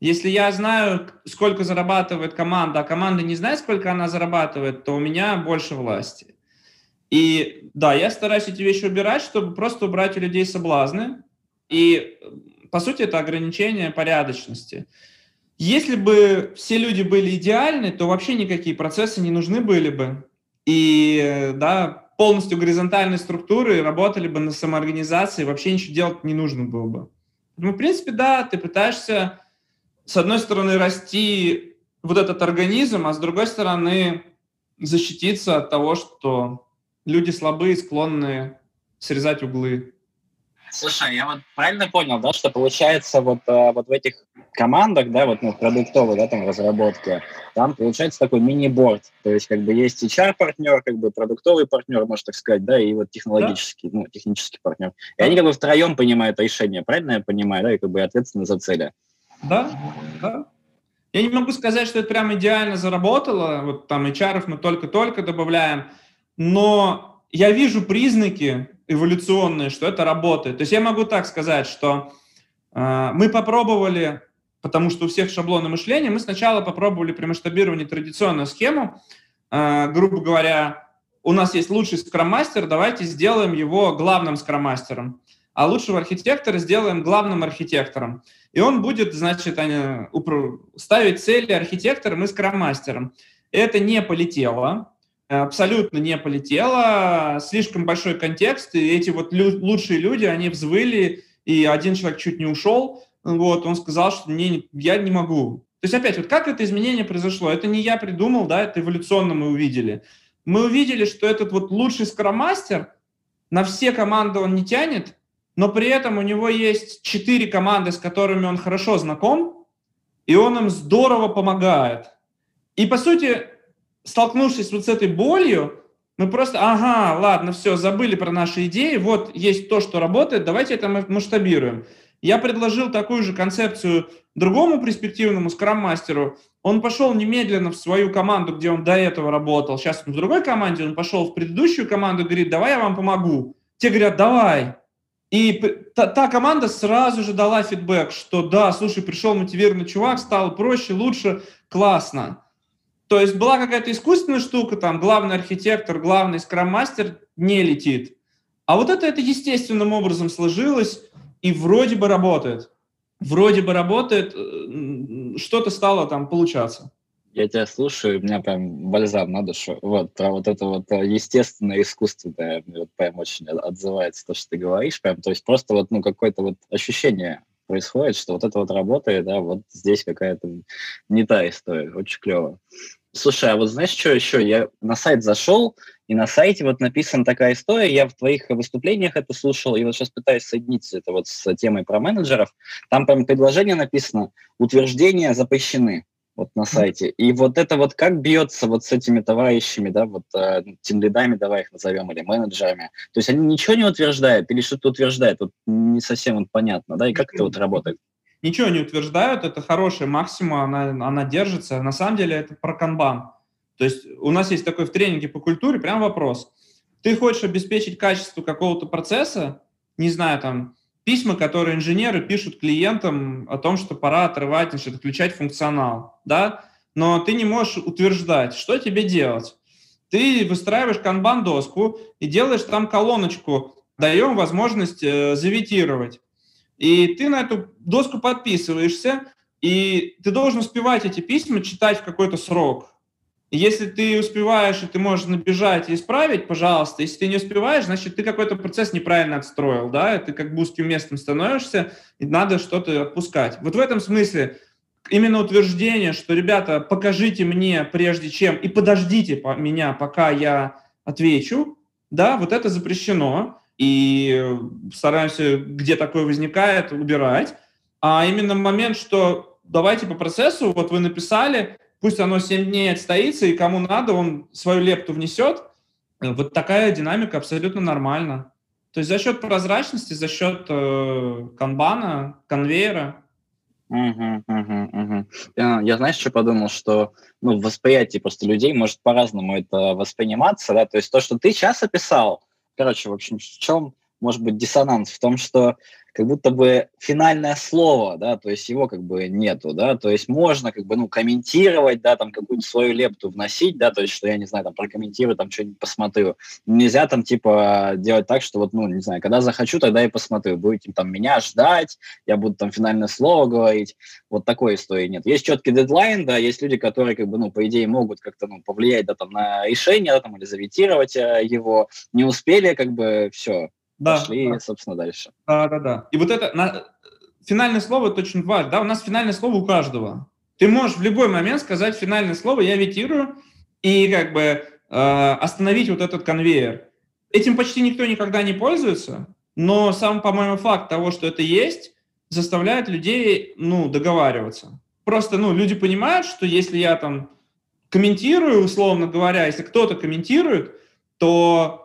[0.00, 4.98] Если я знаю, сколько зарабатывает команда, а команда не знает, сколько она зарабатывает, то у
[4.98, 6.34] меня больше власти.
[7.10, 11.22] И да, я стараюсь эти вещи убирать, чтобы просто убрать у людей соблазны.
[11.68, 12.18] И,
[12.70, 14.86] по сути, это ограничение порядочности.
[15.58, 20.28] Если бы все люди были идеальны, то вообще никакие процессы не нужны были бы.
[20.66, 26.86] И, да, полностью горизонтальной структуры, работали бы на самоорганизации, вообще ничего делать не нужно было
[26.86, 27.10] бы.
[27.56, 29.40] Ну, в принципе, да, ты пытаешься,
[30.04, 34.22] с одной стороны, расти вот этот организм, а с другой стороны,
[34.78, 36.66] защититься от того, что
[37.06, 38.58] люди слабые, склонны
[38.98, 39.93] срезать углы.
[40.74, 44.14] Слушай, я вот правильно понял, да, что получается вот, э, вот в этих
[44.50, 47.22] командах, да, вот ну, продуктовой, да, там разработки,
[47.54, 52.24] там получается такой мини-борд, то есть как бы есть HR-партнер, как бы продуктовый партнер, можно
[52.26, 53.98] так сказать, да, и вот технологический, да.
[53.98, 54.90] ну, технический партнер.
[55.16, 58.44] И они как бы втроем понимают решение, правильно я понимаю, да, и как бы ответственны
[58.44, 58.92] за цели.
[59.44, 59.70] Да,
[60.20, 60.46] да.
[61.12, 65.84] Я не могу сказать, что это прям идеально заработало, вот там HR мы только-только добавляем,
[66.36, 70.58] но я вижу признаки, эволюционные, что это работает.
[70.58, 72.12] То есть я могу так сказать, что
[72.74, 74.22] э, мы попробовали,
[74.60, 79.02] потому что у всех шаблоны мышления, мы сначала попробовали при масштабировании традиционную схему,
[79.50, 80.88] э, грубо говоря,
[81.22, 85.22] у нас есть лучший скрам-мастер, давайте сделаем его главным скрам-мастером,
[85.54, 88.22] а лучшего архитектора сделаем главным архитектором.
[88.52, 89.58] И он будет, значит,
[90.76, 93.14] ставить цели архитектором и скрам-мастером.
[93.50, 94.93] Это не полетело,
[95.28, 101.64] абсолютно не полетело, слишком большой контекст, и эти вот лю- лучшие люди, они взвыли, и
[101.64, 105.64] один человек чуть не ушел, вот, он сказал, что не, я не могу.
[105.80, 107.50] То есть, опять, вот как это изменение произошло?
[107.50, 110.02] Это не я придумал, да, это эволюционно мы увидели.
[110.44, 112.92] Мы увидели, что этот вот лучший скромастер,
[113.50, 115.16] на все команды он не тянет,
[115.56, 119.66] но при этом у него есть четыре команды, с которыми он хорошо знаком,
[120.26, 122.06] и он им здорово помогает.
[122.76, 123.46] И, по сути,
[124.04, 125.80] столкнувшись вот с этой болью,
[126.16, 130.74] мы просто, ага, ладно, все, забыли про наши идеи, вот есть то, что работает, давайте
[130.74, 131.84] это масштабируем.
[132.22, 136.38] Я предложил такую же концепцию другому перспективному скрам-мастеру.
[136.62, 139.76] Он пошел немедленно в свою команду, где он до этого работал.
[139.76, 143.56] Сейчас он в другой команде, он пошел в предыдущую команду говорит, давай я вам помогу.
[143.76, 144.76] Те говорят, давай.
[145.30, 145.52] И
[145.94, 150.94] та, та команда сразу же дала фидбэк, что да, слушай, пришел мотивированный чувак, стало проще,
[150.94, 152.43] лучше, классно.
[153.08, 158.16] То есть была какая-то искусственная штука, там главный архитектор, главный скрам-мастер не летит.
[158.66, 161.02] А вот это, это естественным образом сложилось
[161.42, 162.70] и вроде бы работает.
[163.20, 166.90] Вроде бы работает, э, что-то стало там получаться.
[167.32, 169.78] Я тебя слушаю, у меня прям бальзам на душу.
[169.82, 174.50] Вот, про вот это вот э, естественное искусство, да, вот прям очень отзывается то, что
[174.50, 175.00] ты говоришь.
[175.00, 179.24] Прям, то есть просто вот, ну, какое-то вот ощущение происходит, что вот это вот работает,
[179.24, 180.48] да, вот здесь какая-то
[181.08, 182.58] не та история, очень клево.
[183.12, 184.46] Слушай, а вот знаешь, что еще?
[184.46, 185.76] Я на сайт зашел,
[186.08, 189.94] и на сайте вот написана такая история, я в твоих выступлениях это слушал, и вот
[189.94, 192.52] сейчас пытаюсь соединить это вот с темой про менеджеров.
[192.90, 196.04] Там прям предложение написано «Утверждения запрещены»
[196.36, 197.08] вот на сайте.
[197.10, 201.36] И вот это вот как бьется вот с этими товарищами, да, вот э, тем лидами,
[201.36, 202.90] давай их назовем, или менеджерами.
[203.12, 207.08] То есть они ничего не утверждают или что-то утверждают, вот не совсем вот понятно, да,
[207.08, 207.98] и как это вот работает?
[208.42, 211.82] Ничего не утверждают, это хорошая максима, она, она держится.
[211.82, 213.30] На самом деле это про канбан.
[213.78, 216.52] То есть у нас есть такой в тренинге по культуре прям вопрос.
[217.02, 219.62] Ты хочешь обеспечить качество какого-то процесса,
[219.96, 225.34] не знаю, там, письма, которые инженеры пишут клиентам о том, что пора отрывать, значит, отключать
[225.34, 226.64] функционал, да,
[226.94, 229.56] но ты не можешь утверждать, что тебе делать.
[230.08, 236.20] Ты выстраиваешь канбан-доску и делаешь там колоночку, даем возможность э, завитировать.
[236.78, 239.24] И ты на эту доску подписываешься,
[239.60, 242.93] и ты должен успевать эти письма читать в какой-то срок.
[243.56, 247.02] Если ты успеваешь, и ты можешь набежать и исправить, пожалуйста.
[247.02, 250.88] Если ты не успеваешь, значит, ты какой-то процесс неправильно отстроил, да, ты как бы узким
[250.88, 253.58] местом становишься, и надо что-то отпускать.
[253.62, 254.58] Вот в этом смысле
[255.08, 261.78] именно утверждение, что, ребята, покажите мне прежде чем, и подождите меня, пока я отвечу,
[262.10, 264.52] да, вот это запрещено, и
[264.92, 267.54] стараемся, где такое возникает, убирать.
[268.00, 273.46] А именно момент, что давайте по процессу, вот вы написали, пусть оно 7 дней отстоится,
[273.46, 275.62] и кому надо, он свою лепту внесет.
[276.20, 278.52] Вот такая динамика абсолютно нормальна.
[278.92, 283.24] То есть за счет прозрачности, за счет э, канбана, конвейера
[283.88, 285.26] Угу, угу, угу.
[285.56, 290.86] Я, знаешь, что подумал, что ну, в восприятии просто людей может по-разному это восприниматься, да,
[290.86, 292.42] то есть то, что ты сейчас описал,
[292.76, 295.10] короче, в общем, в чем может быть диссонанс?
[295.10, 295.76] В том, что
[296.14, 300.28] как будто бы финальное слово, да, то есть его как бы нету, да, то есть
[300.28, 304.28] можно как бы, ну, комментировать, да, там какую-то свою лепту вносить, да, то есть что
[304.28, 306.36] я, не знаю, там прокомментирую, там что-нибудь посмотрю.
[306.66, 310.56] Нельзя там типа делать так, что вот, ну, не знаю, когда захочу, тогда и посмотрю.
[310.56, 313.96] Будете там меня ждать, я буду там финальное слово говорить.
[314.30, 315.26] Вот такой истории нет.
[315.26, 318.62] Есть четкий дедлайн, да, есть люди, которые как бы, ну, по идее могут как-то, ну,
[318.62, 321.88] повлиять, да, там на решение, да, там, или завитировать э, его.
[322.12, 324.60] Не успели, как бы, все, да, пошли, да.
[324.60, 325.30] собственно, дальше.
[325.46, 326.08] Да, да, да.
[326.10, 326.84] И вот это на,
[327.46, 328.70] финальное слово это очень важно.
[328.70, 330.28] Да, у нас финальное слово у каждого.
[330.58, 333.36] Ты можешь в любой момент сказать финальное слово, я витирую,
[333.82, 336.88] и как бы э, остановить вот этот конвейер.
[337.30, 339.26] Этим почти никто никогда не пользуется,
[339.56, 341.92] но сам, по-моему, факт того, что это есть,
[342.28, 344.78] заставляет людей, ну, договариваться.
[345.04, 347.30] Просто, ну, люди понимают, что если я там
[347.88, 350.74] комментирую, условно говоря, если кто-то комментирует,
[351.18, 351.83] то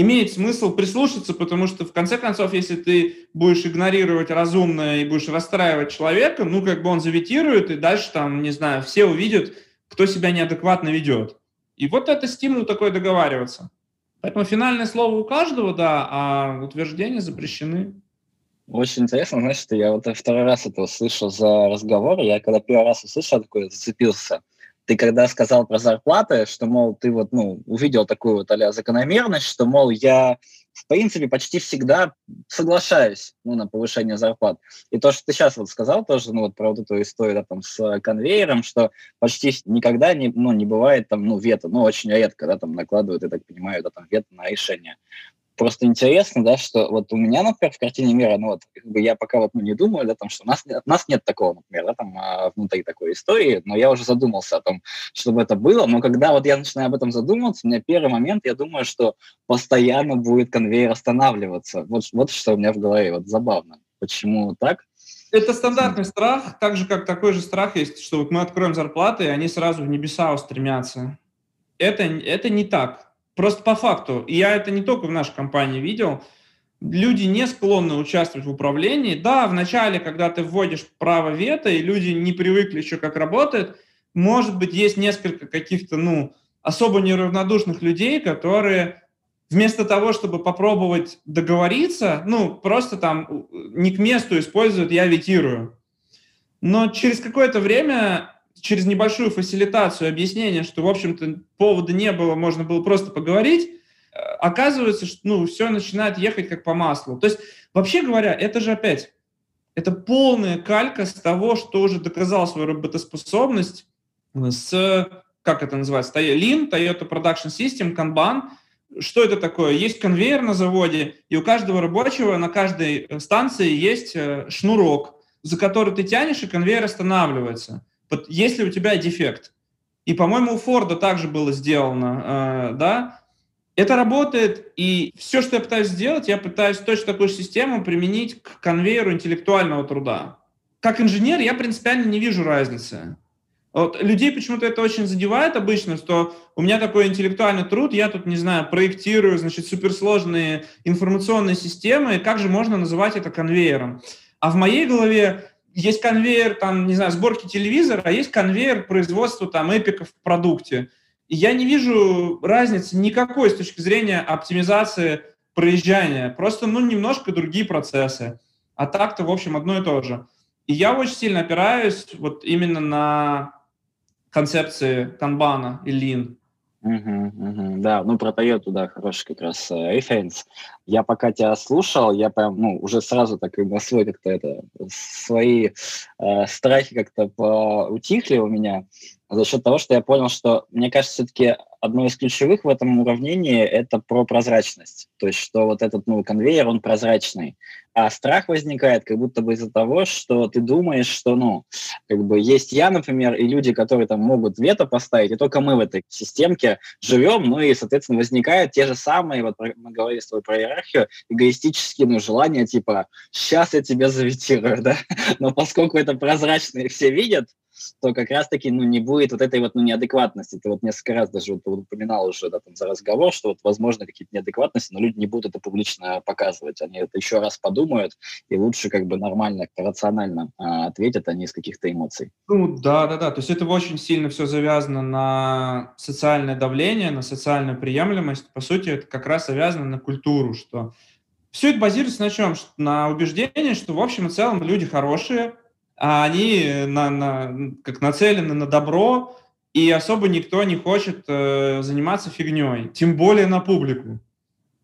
[0.00, 5.28] имеет смысл прислушаться, потому что, в конце концов, если ты будешь игнорировать разумное и будешь
[5.28, 9.52] расстраивать человека, ну, как бы он завитирует, и дальше там, не знаю, все увидят,
[9.88, 11.36] кто себя неадекватно ведет.
[11.76, 13.70] И вот это стимул такой договариваться.
[14.20, 17.94] Поэтому финальное слово у каждого, да, а утверждения запрещены.
[18.68, 22.20] Очень интересно, знаешь, что я вот второй раз это услышал за разговор.
[22.20, 24.42] Я когда первый раз услышал, такой зацепился
[24.90, 29.46] ты когда сказал про зарплаты, что, мол, ты вот, ну, увидел такую вот а закономерность,
[29.46, 30.36] что, мол, я,
[30.72, 32.14] в принципе, почти всегда
[32.48, 34.58] соглашаюсь, ну, на повышение зарплат.
[34.90, 37.44] И то, что ты сейчас вот сказал тоже, ну, вот про вот эту историю, да,
[37.48, 42.10] там, с конвейером, что почти никогда не, ну, не бывает там, ну, вето, ну, очень
[42.10, 44.96] редко, да, там, накладывают, я так понимаю, да, там, вето на решение
[45.60, 48.98] просто интересно, да, что вот у меня, например, в картине мира, ну вот, как бы
[48.98, 51.56] я пока вот ну, не думаю, да, там, что у нас, у нас нет такого,
[51.56, 55.56] например, да, там, а, внутри такой истории, но я уже задумался о том, чтобы это
[55.56, 58.86] было, но когда вот я начинаю об этом задумываться, у меня первый момент, я думаю,
[58.86, 61.84] что постоянно будет конвейер останавливаться.
[61.90, 63.80] Вот, вот что у меня в голове, вот забавно.
[63.98, 64.86] Почему так?
[65.30, 69.24] Это стандартный страх, так же, как такой же страх есть, что вот мы откроем зарплаты,
[69.24, 71.18] и они сразу в небеса устремятся.
[71.76, 76.22] Это, это не так Просто по факту, я это не только в нашей компании видел,
[76.80, 79.14] люди не склонны участвовать в управлении.
[79.14, 83.76] Да, в начале, когда ты вводишь право вето, и люди не привыкли еще, как работает,
[84.14, 89.02] может быть, есть несколько каких-то, ну, особо неравнодушных людей, которые
[89.50, 95.76] вместо того, чтобы попробовать договориться, ну, просто там не к месту используют «я ветирую».
[96.60, 102.64] Но через какое-то время через небольшую фасилитацию, объяснение, что, в общем-то, повода не было, можно
[102.64, 103.70] было просто поговорить,
[104.12, 107.18] э, оказывается, что ну, все начинает ехать как по маслу.
[107.18, 107.38] То есть,
[107.74, 109.12] вообще говоря, это же опять,
[109.74, 113.86] это полная калька с того, что уже доказал свою работоспособность
[114.34, 115.08] с,
[115.42, 118.42] как это называется, Lean, Toyota Production System, Kanban.
[118.98, 119.72] Что это такое?
[119.72, 125.56] Есть конвейер на заводе, и у каждого рабочего на каждой станции есть э, шнурок, за
[125.56, 127.84] который ты тянешь, и конвейер останавливается.
[128.28, 129.52] Если у тебя дефект,
[130.04, 133.20] и, по-моему, у Форда также было сделано, э, да,
[133.76, 138.42] это работает, и все, что я пытаюсь сделать, я пытаюсь точно такую же систему применить
[138.42, 140.38] к конвейеру интеллектуального труда.
[140.80, 143.16] Как инженер я принципиально не вижу разницы.
[143.72, 148.26] Вот людей почему-то это очень задевает обычно, что у меня такой интеллектуальный труд, я тут,
[148.26, 154.02] не знаю, проектирую, значит, суперсложные информационные системы, как же можно называть это конвейером?
[154.40, 159.46] А в моей голове есть конвейер, там, не знаю, сборки телевизора, а есть конвейер производства
[159.46, 160.90] там эпиков в продукте.
[161.28, 165.22] И я не вижу разницы никакой с точки зрения оптимизации
[165.54, 166.30] проезжания.
[166.30, 168.38] Просто, ну, немножко другие процессы.
[168.74, 170.26] а так-то, в общем, одно и то же.
[170.66, 173.52] И я очень сильно опираюсь вот именно на
[174.30, 176.39] концепции канбана и лин.
[176.82, 180.00] Угу, угу, да, ну про Toyota, да, хороший как раз э.
[180.86, 184.62] Я пока тебя слушал, я прям, ну, уже сразу так и на свой как-то это,
[184.88, 185.68] свои
[186.18, 188.86] э, страхи как-то утихли у меня
[189.30, 192.98] за счет того, что я понял, что, мне кажется, все-таки одно из ключевых в этом
[192.98, 195.08] уравнении– это про прозрачность.
[195.18, 197.56] То есть, что вот этот ну, конвейер, он прозрачный.
[198.00, 201.64] А страх возникает как будто бы из-за того, что ты думаешь, что, ну,
[202.08, 205.76] как бы есть я, например, и люди, которые там могут вето поставить, и только мы
[205.76, 210.28] в этой системке живем, ну и, соответственно, возникают те же самые, вот мы говорили с
[210.28, 214.96] тобой про иерархию, эгоистические, ну, желания, типа, сейчас я тебя заветирую, да,
[215.38, 217.48] но поскольку это прозрачно и все видят,
[218.00, 220.58] то как раз-таки ну, не будет вот этой вот ну, неадекватности.
[220.62, 224.06] Ты вот несколько раз даже вот, упоминал уже да, там, за разговор, что вот возможно
[224.06, 226.80] какие-то неадекватности, но люди не будут это публично показывать.
[226.82, 228.12] Они это еще раз подумают
[228.48, 232.32] и лучше как бы нормально, рационально а, ответят, а не из каких-то эмоций.
[232.48, 233.30] Ну да, да, да.
[233.30, 238.52] То есть это очень сильно все завязано на социальное давление, на социальную приемлемость.
[238.52, 240.92] По сути, это как раз завязано на культуру, что
[241.50, 242.54] все это базируется на чем?
[242.76, 245.54] На убеждении, что в общем и целом люди хорошие,
[246.00, 249.36] а они на, на, как нацелены на добро,
[249.74, 254.18] и особо никто не хочет э, заниматься фигней, тем более на публику.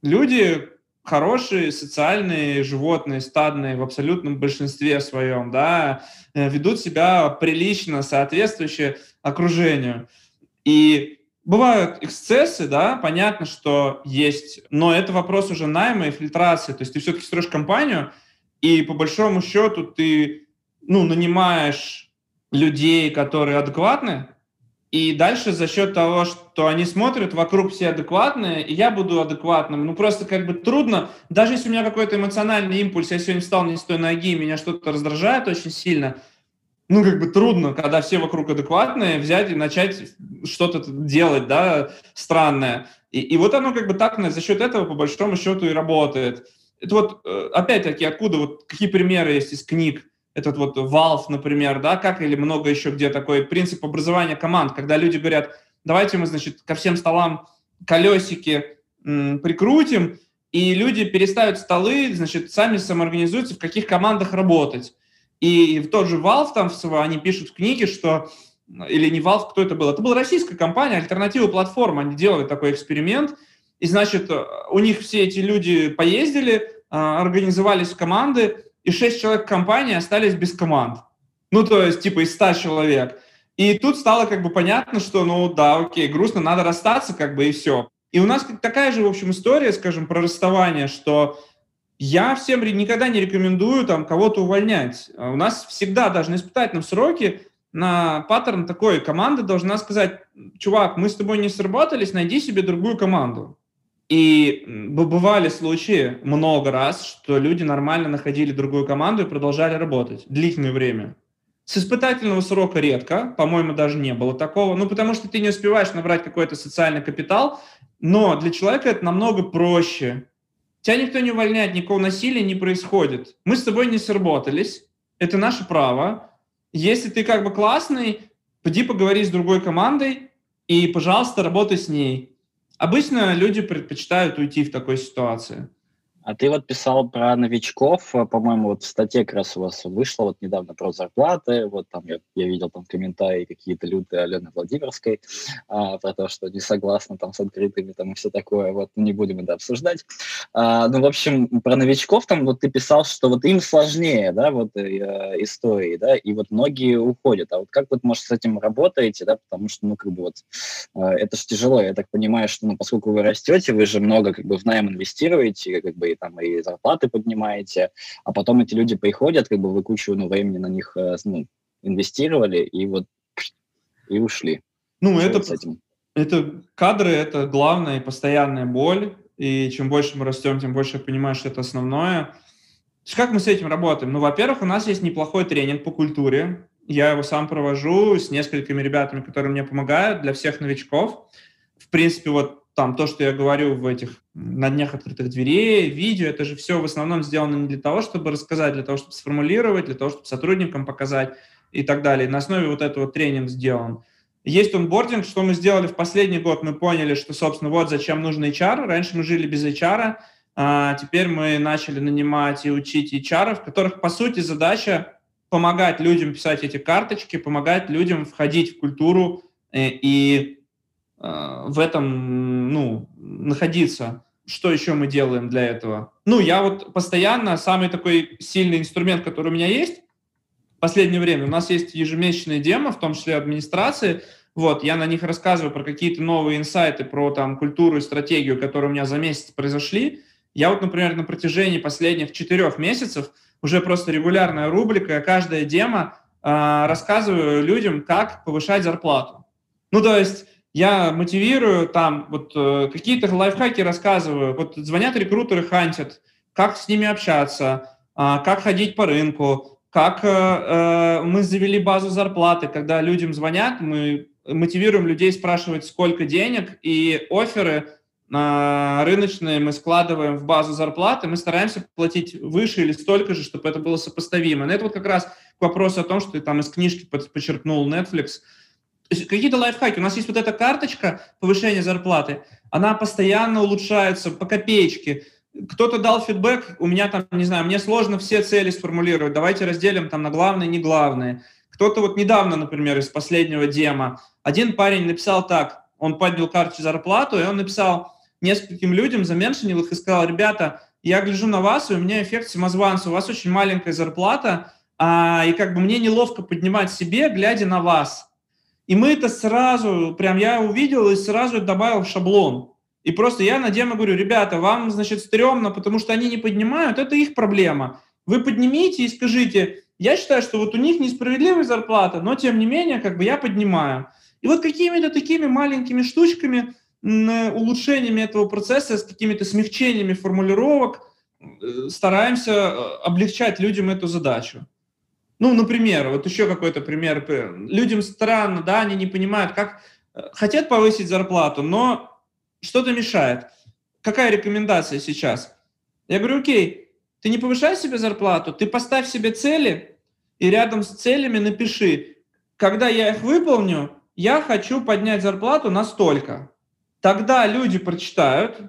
[0.03, 0.69] Люди
[1.03, 6.05] хорошие, социальные животные, стадные в абсолютном большинстве своем, да,
[6.35, 10.09] э, ведут себя прилично, соответствующе окружению.
[10.67, 16.73] И бывают эксцессы, да, понятно, что есть, но это вопрос уже найма и фильтрации.
[16.75, 18.13] То есть ты все-таки строишь компанию,
[18.61, 20.46] и по большому счету ты
[20.89, 22.11] ну, нанимаешь
[22.53, 24.29] людей, которые адекватны,
[24.93, 29.85] и дальше за счет того, что они смотрят, вокруг все адекватные, и я буду адекватным.
[29.85, 33.65] Ну, просто как бы трудно, даже если у меня какой-то эмоциональный импульс, я сегодня встал
[33.65, 36.17] не с той ноги, меня что-то раздражает очень сильно,
[36.89, 40.15] ну, как бы трудно, когда все вокруг адекватные, взять и начать
[40.45, 42.87] что-то делать, да, странное.
[43.11, 46.47] И, и вот оно как бы так за счет этого, по большому счету, и работает.
[46.81, 50.07] Это вот, э, опять-таки, откуда, вот какие примеры есть из книг,
[50.37, 54.99] этот вот Valve, например, да, как или много еще где такой принцип образования команд, когда
[54.99, 57.49] люди говорят, давайте мы, значит, ко всем столам
[57.87, 60.19] колесики м, прикрутим,
[60.53, 64.95] и люди переставят столы, значит, сами самоорганизуются, в каких командах работать.
[65.41, 66.71] И в тот же Valve там
[67.01, 68.31] они пишут в книге, что
[68.69, 69.89] или не Valve, кто это был?
[69.89, 72.03] Это была российская компания, альтернатива платформа.
[72.03, 73.37] Они делали такой эксперимент.
[73.81, 74.31] И, значит,
[74.71, 80.35] у них все эти люди поездили, а, организовались в команды, и 6 человек компании остались
[80.35, 81.01] без команд.
[81.51, 83.21] Ну, то есть, типа, из 100 человек.
[83.57, 87.47] И тут стало как бы понятно, что, ну, да, окей, грустно, надо расстаться, как бы,
[87.47, 87.89] и все.
[88.13, 91.41] И у нас такая же, в общем, история, скажем, про расставание, что
[91.99, 95.11] я всем никогда не рекомендую там кого-то увольнять.
[95.17, 100.21] У нас всегда даже на испытательном сроке на паттерн такой, команда должна сказать,
[100.59, 103.59] чувак, мы с тобой не сработались, найди себе другую команду.
[104.09, 110.73] И бывали случаи много раз, что люди нормально находили другую команду и продолжали работать длительное
[110.73, 111.17] время.
[111.65, 114.77] С испытательного срока редко, по-моему, даже не было такого.
[114.77, 117.61] Ну, потому что ты не успеваешь набрать какой-то социальный капитал,
[117.99, 120.29] но для человека это намного проще.
[120.83, 123.35] Тебя никто не увольняет, никакого насилия не происходит.
[123.45, 124.85] Мы с тобой не сработались,
[125.19, 126.31] это наше право.
[126.73, 128.21] Если ты как бы классный,
[128.63, 130.31] пойди поговори с другой командой
[130.69, 132.36] и, пожалуйста, работай с ней.
[132.79, 135.69] Обычно люди предпочитают уйти в такой ситуации.
[136.27, 139.85] А ты вот писал про новичков, э, по-моему, вот в статье как раз у вас
[139.85, 144.51] вышло вот недавно про зарплаты, вот там я, я видел там комментарии какие-то лютые Алены
[144.53, 145.21] Владимировской
[145.69, 149.13] а, про то, что не согласна там с открытыми там и все такое, вот не
[149.13, 150.05] будем это обсуждать.
[150.53, 154.51] А, ну, в общем, про новичков там вот ты писал, что вот им сложнее, да,
[154.51, 157.53] вот э, истории, да, и вот многие уходят.
[157.53, 160.35] А вот как вот, может, с этим работаете, да, потому что, ну, как бы вот
[160.97, 164.35] э, это же тяжело, я так понимаю, что, ну, поскольку вы растете, вы же много
[164.35, 167.91] как бы в найм инвестируете, как бы там и зарплаты поднимаете,
[168.25, 171.47] а потом эти люди приходят, как бы вы кучу ну, времени на них э, ну,
[171.83, 173.07] инвестировали и вот
[174.09, 174.63] и ушли.
[175.01, 175.81] Ну, это, с этим?
[176.17, 181.03] это кадры, это главная и постоянная боль, и чем больше мы растем, тем больше я
[181.03, 182.35] понимаю, что это основное.
[183.15, 184.13] Как мы с этим работаем?
[184.13, 186.69] Ну, во-первых, у нас есть неплохой тренинг по культуре.
[186.89, 191.29] Я его сам провожу с несколькими ребятами, которые мне помогают для всех новичков.
[191.77, 196.29] В принципе, вот там то, что я говорю в этих на днях открытых дверей, видео,
[196.29, 199.87] это же все в основном сделано не для того, чтобы рассказать, для того, чтобы сформулировать,
[199.87, 201.33] для того, чтобы сотрудникам показать
[201.73, 202.29] и так далее.
[202.29, 204.05] На основе вот этого тренинг сделан.
[204.45, 208.45] Есть онбординг, что мы сделали в последний год, мы поняли, что, собственно, вот зачем нужен
[208.45, 208.85] HR.
[208.85, 210.17] Раньше мы жили без HR,
[210.55, 215.15] А теперь мы начали нанимать и учить HR, которых, по сути, задача
[215.49, 220.61] помогать людям писать эти карточки, помогать людям входить в культуру э, и
[221.19, 224.25] в этом ну, находиться.
[224.47, 226.13] Что еще мы делаем для этого?
[226.25, 230.03] Ну, я вот постоянно, самый такой сильный инструмент, который у меня есть
[230.77, 234.23] в последнее время, у нас есть ежемесячные демо, в том числе администрации,
[234.57, 238.89] вот, я на них рассказываю про какие-то новые инсайты, про там культуру и стратегию, которые
[238.89, 240.23] у меня за месяц произошли.
[240.55, 246.87] Я вот, например, на протяжении последних четырех месяцев уже просто регулярная рубрика, каждая демо э,
[246.87, 249.45] рассказываю людям, как повышать зарплату.
[249.93, 250.47] Ну, то есть
[250.77, 256.21] я мотивирую там, вот э, какие-то лайфхаки рассказываю, вот звонят рекрутеры, хантят,
[256.53, 262.11] как с ними общаться, э, как ходить по рынку, как э, э, мы завели базу
[262.11, 267.97] зарплаты, когда людям звонят, мы мотивируем людей спрашивать, сколько денег, и оферы
[268.31, 273.69] а, рыночные мы складываем в базу зарплаты, мы стараемся платить выше или столько же, чтобы
[273.69, 274.67] это было сопоставимо.
[274.67, 277.89] Но это вот как раз к вопросу о том, что ты там из книжки подчеркнул
[277.89, 278.41] Netflix.
[279.09, 279.99] Какие-то лайфхаки.
[279.99, 285.25] У нас есть вот эта карточка повышения зарплаты, она постоянно улучшается по копеечке.
[285.71, 290.09] Кто-то дал фидбэк, у меня там, не знаю, мне сложно все цели сформулировать, давайте разделим
[290.09, 291.45] там на главные не главные.
[291.71, 297.39] Кто-то вот недавно, например, из последнего дема, один парень написал так, он поднял карту зарплату,
[297.39, 301.95] и он написал, нескольким людям, заменшинил их и сказал, ребята, я гляжу на вас, и
[301.95, 306.43] у меня эффект самозванца, у вас очень маленькая зарплата, а, и как бы мне неловко
[306.43, 308.29] поднимать себе, глядя на вас.
[308.87, 312.73] И мы это сразу, прям я увидел и сразу добавил в шаблон.
[313.03, 316.99] И просто я на демо говорю, ребята, вам, значит, стрёмно, потому что они не поднимают,
[316.99, 318.01] это их проблема.
[318.27, 322.67] Вы поднимите и скажите, я считаю, что вот у них несправедливая зарплата, но тем не
[322.67, 324.09] менее, как бы я поднимаю.
[324.43, 326.75] И вот какими-то такими маленькими штучками–
[327.07, 331.01] улучшениями этого процесса, с какими-то смягчениями формулировок
[331.41, 332.75] э, стараемся э,
[333.05, 334.67] облегчать людям эту задачу.
[335.39, 337.25] Ну, например, вот еще какой-то пример.
[337.69, 339.83] Людям странно, да, они не понимают, как
[340.15, 342.19] э, хотят повысить зарплату, но
[342.61, 343.47] что-то мешает.
[344.01, 345.55] Какая рекомендация сейчас?
[346.09, 349.97] Я говорю, окей, ты не повышай себе зарплату, ты поставь себе цели
[350.39, 352.17] и рядом с целями напиши,
[352.57, 356.51] когда я их выполню, я хочу поднять зарплату настолько.
[357.01, 358.61] Тогда люди прочитают,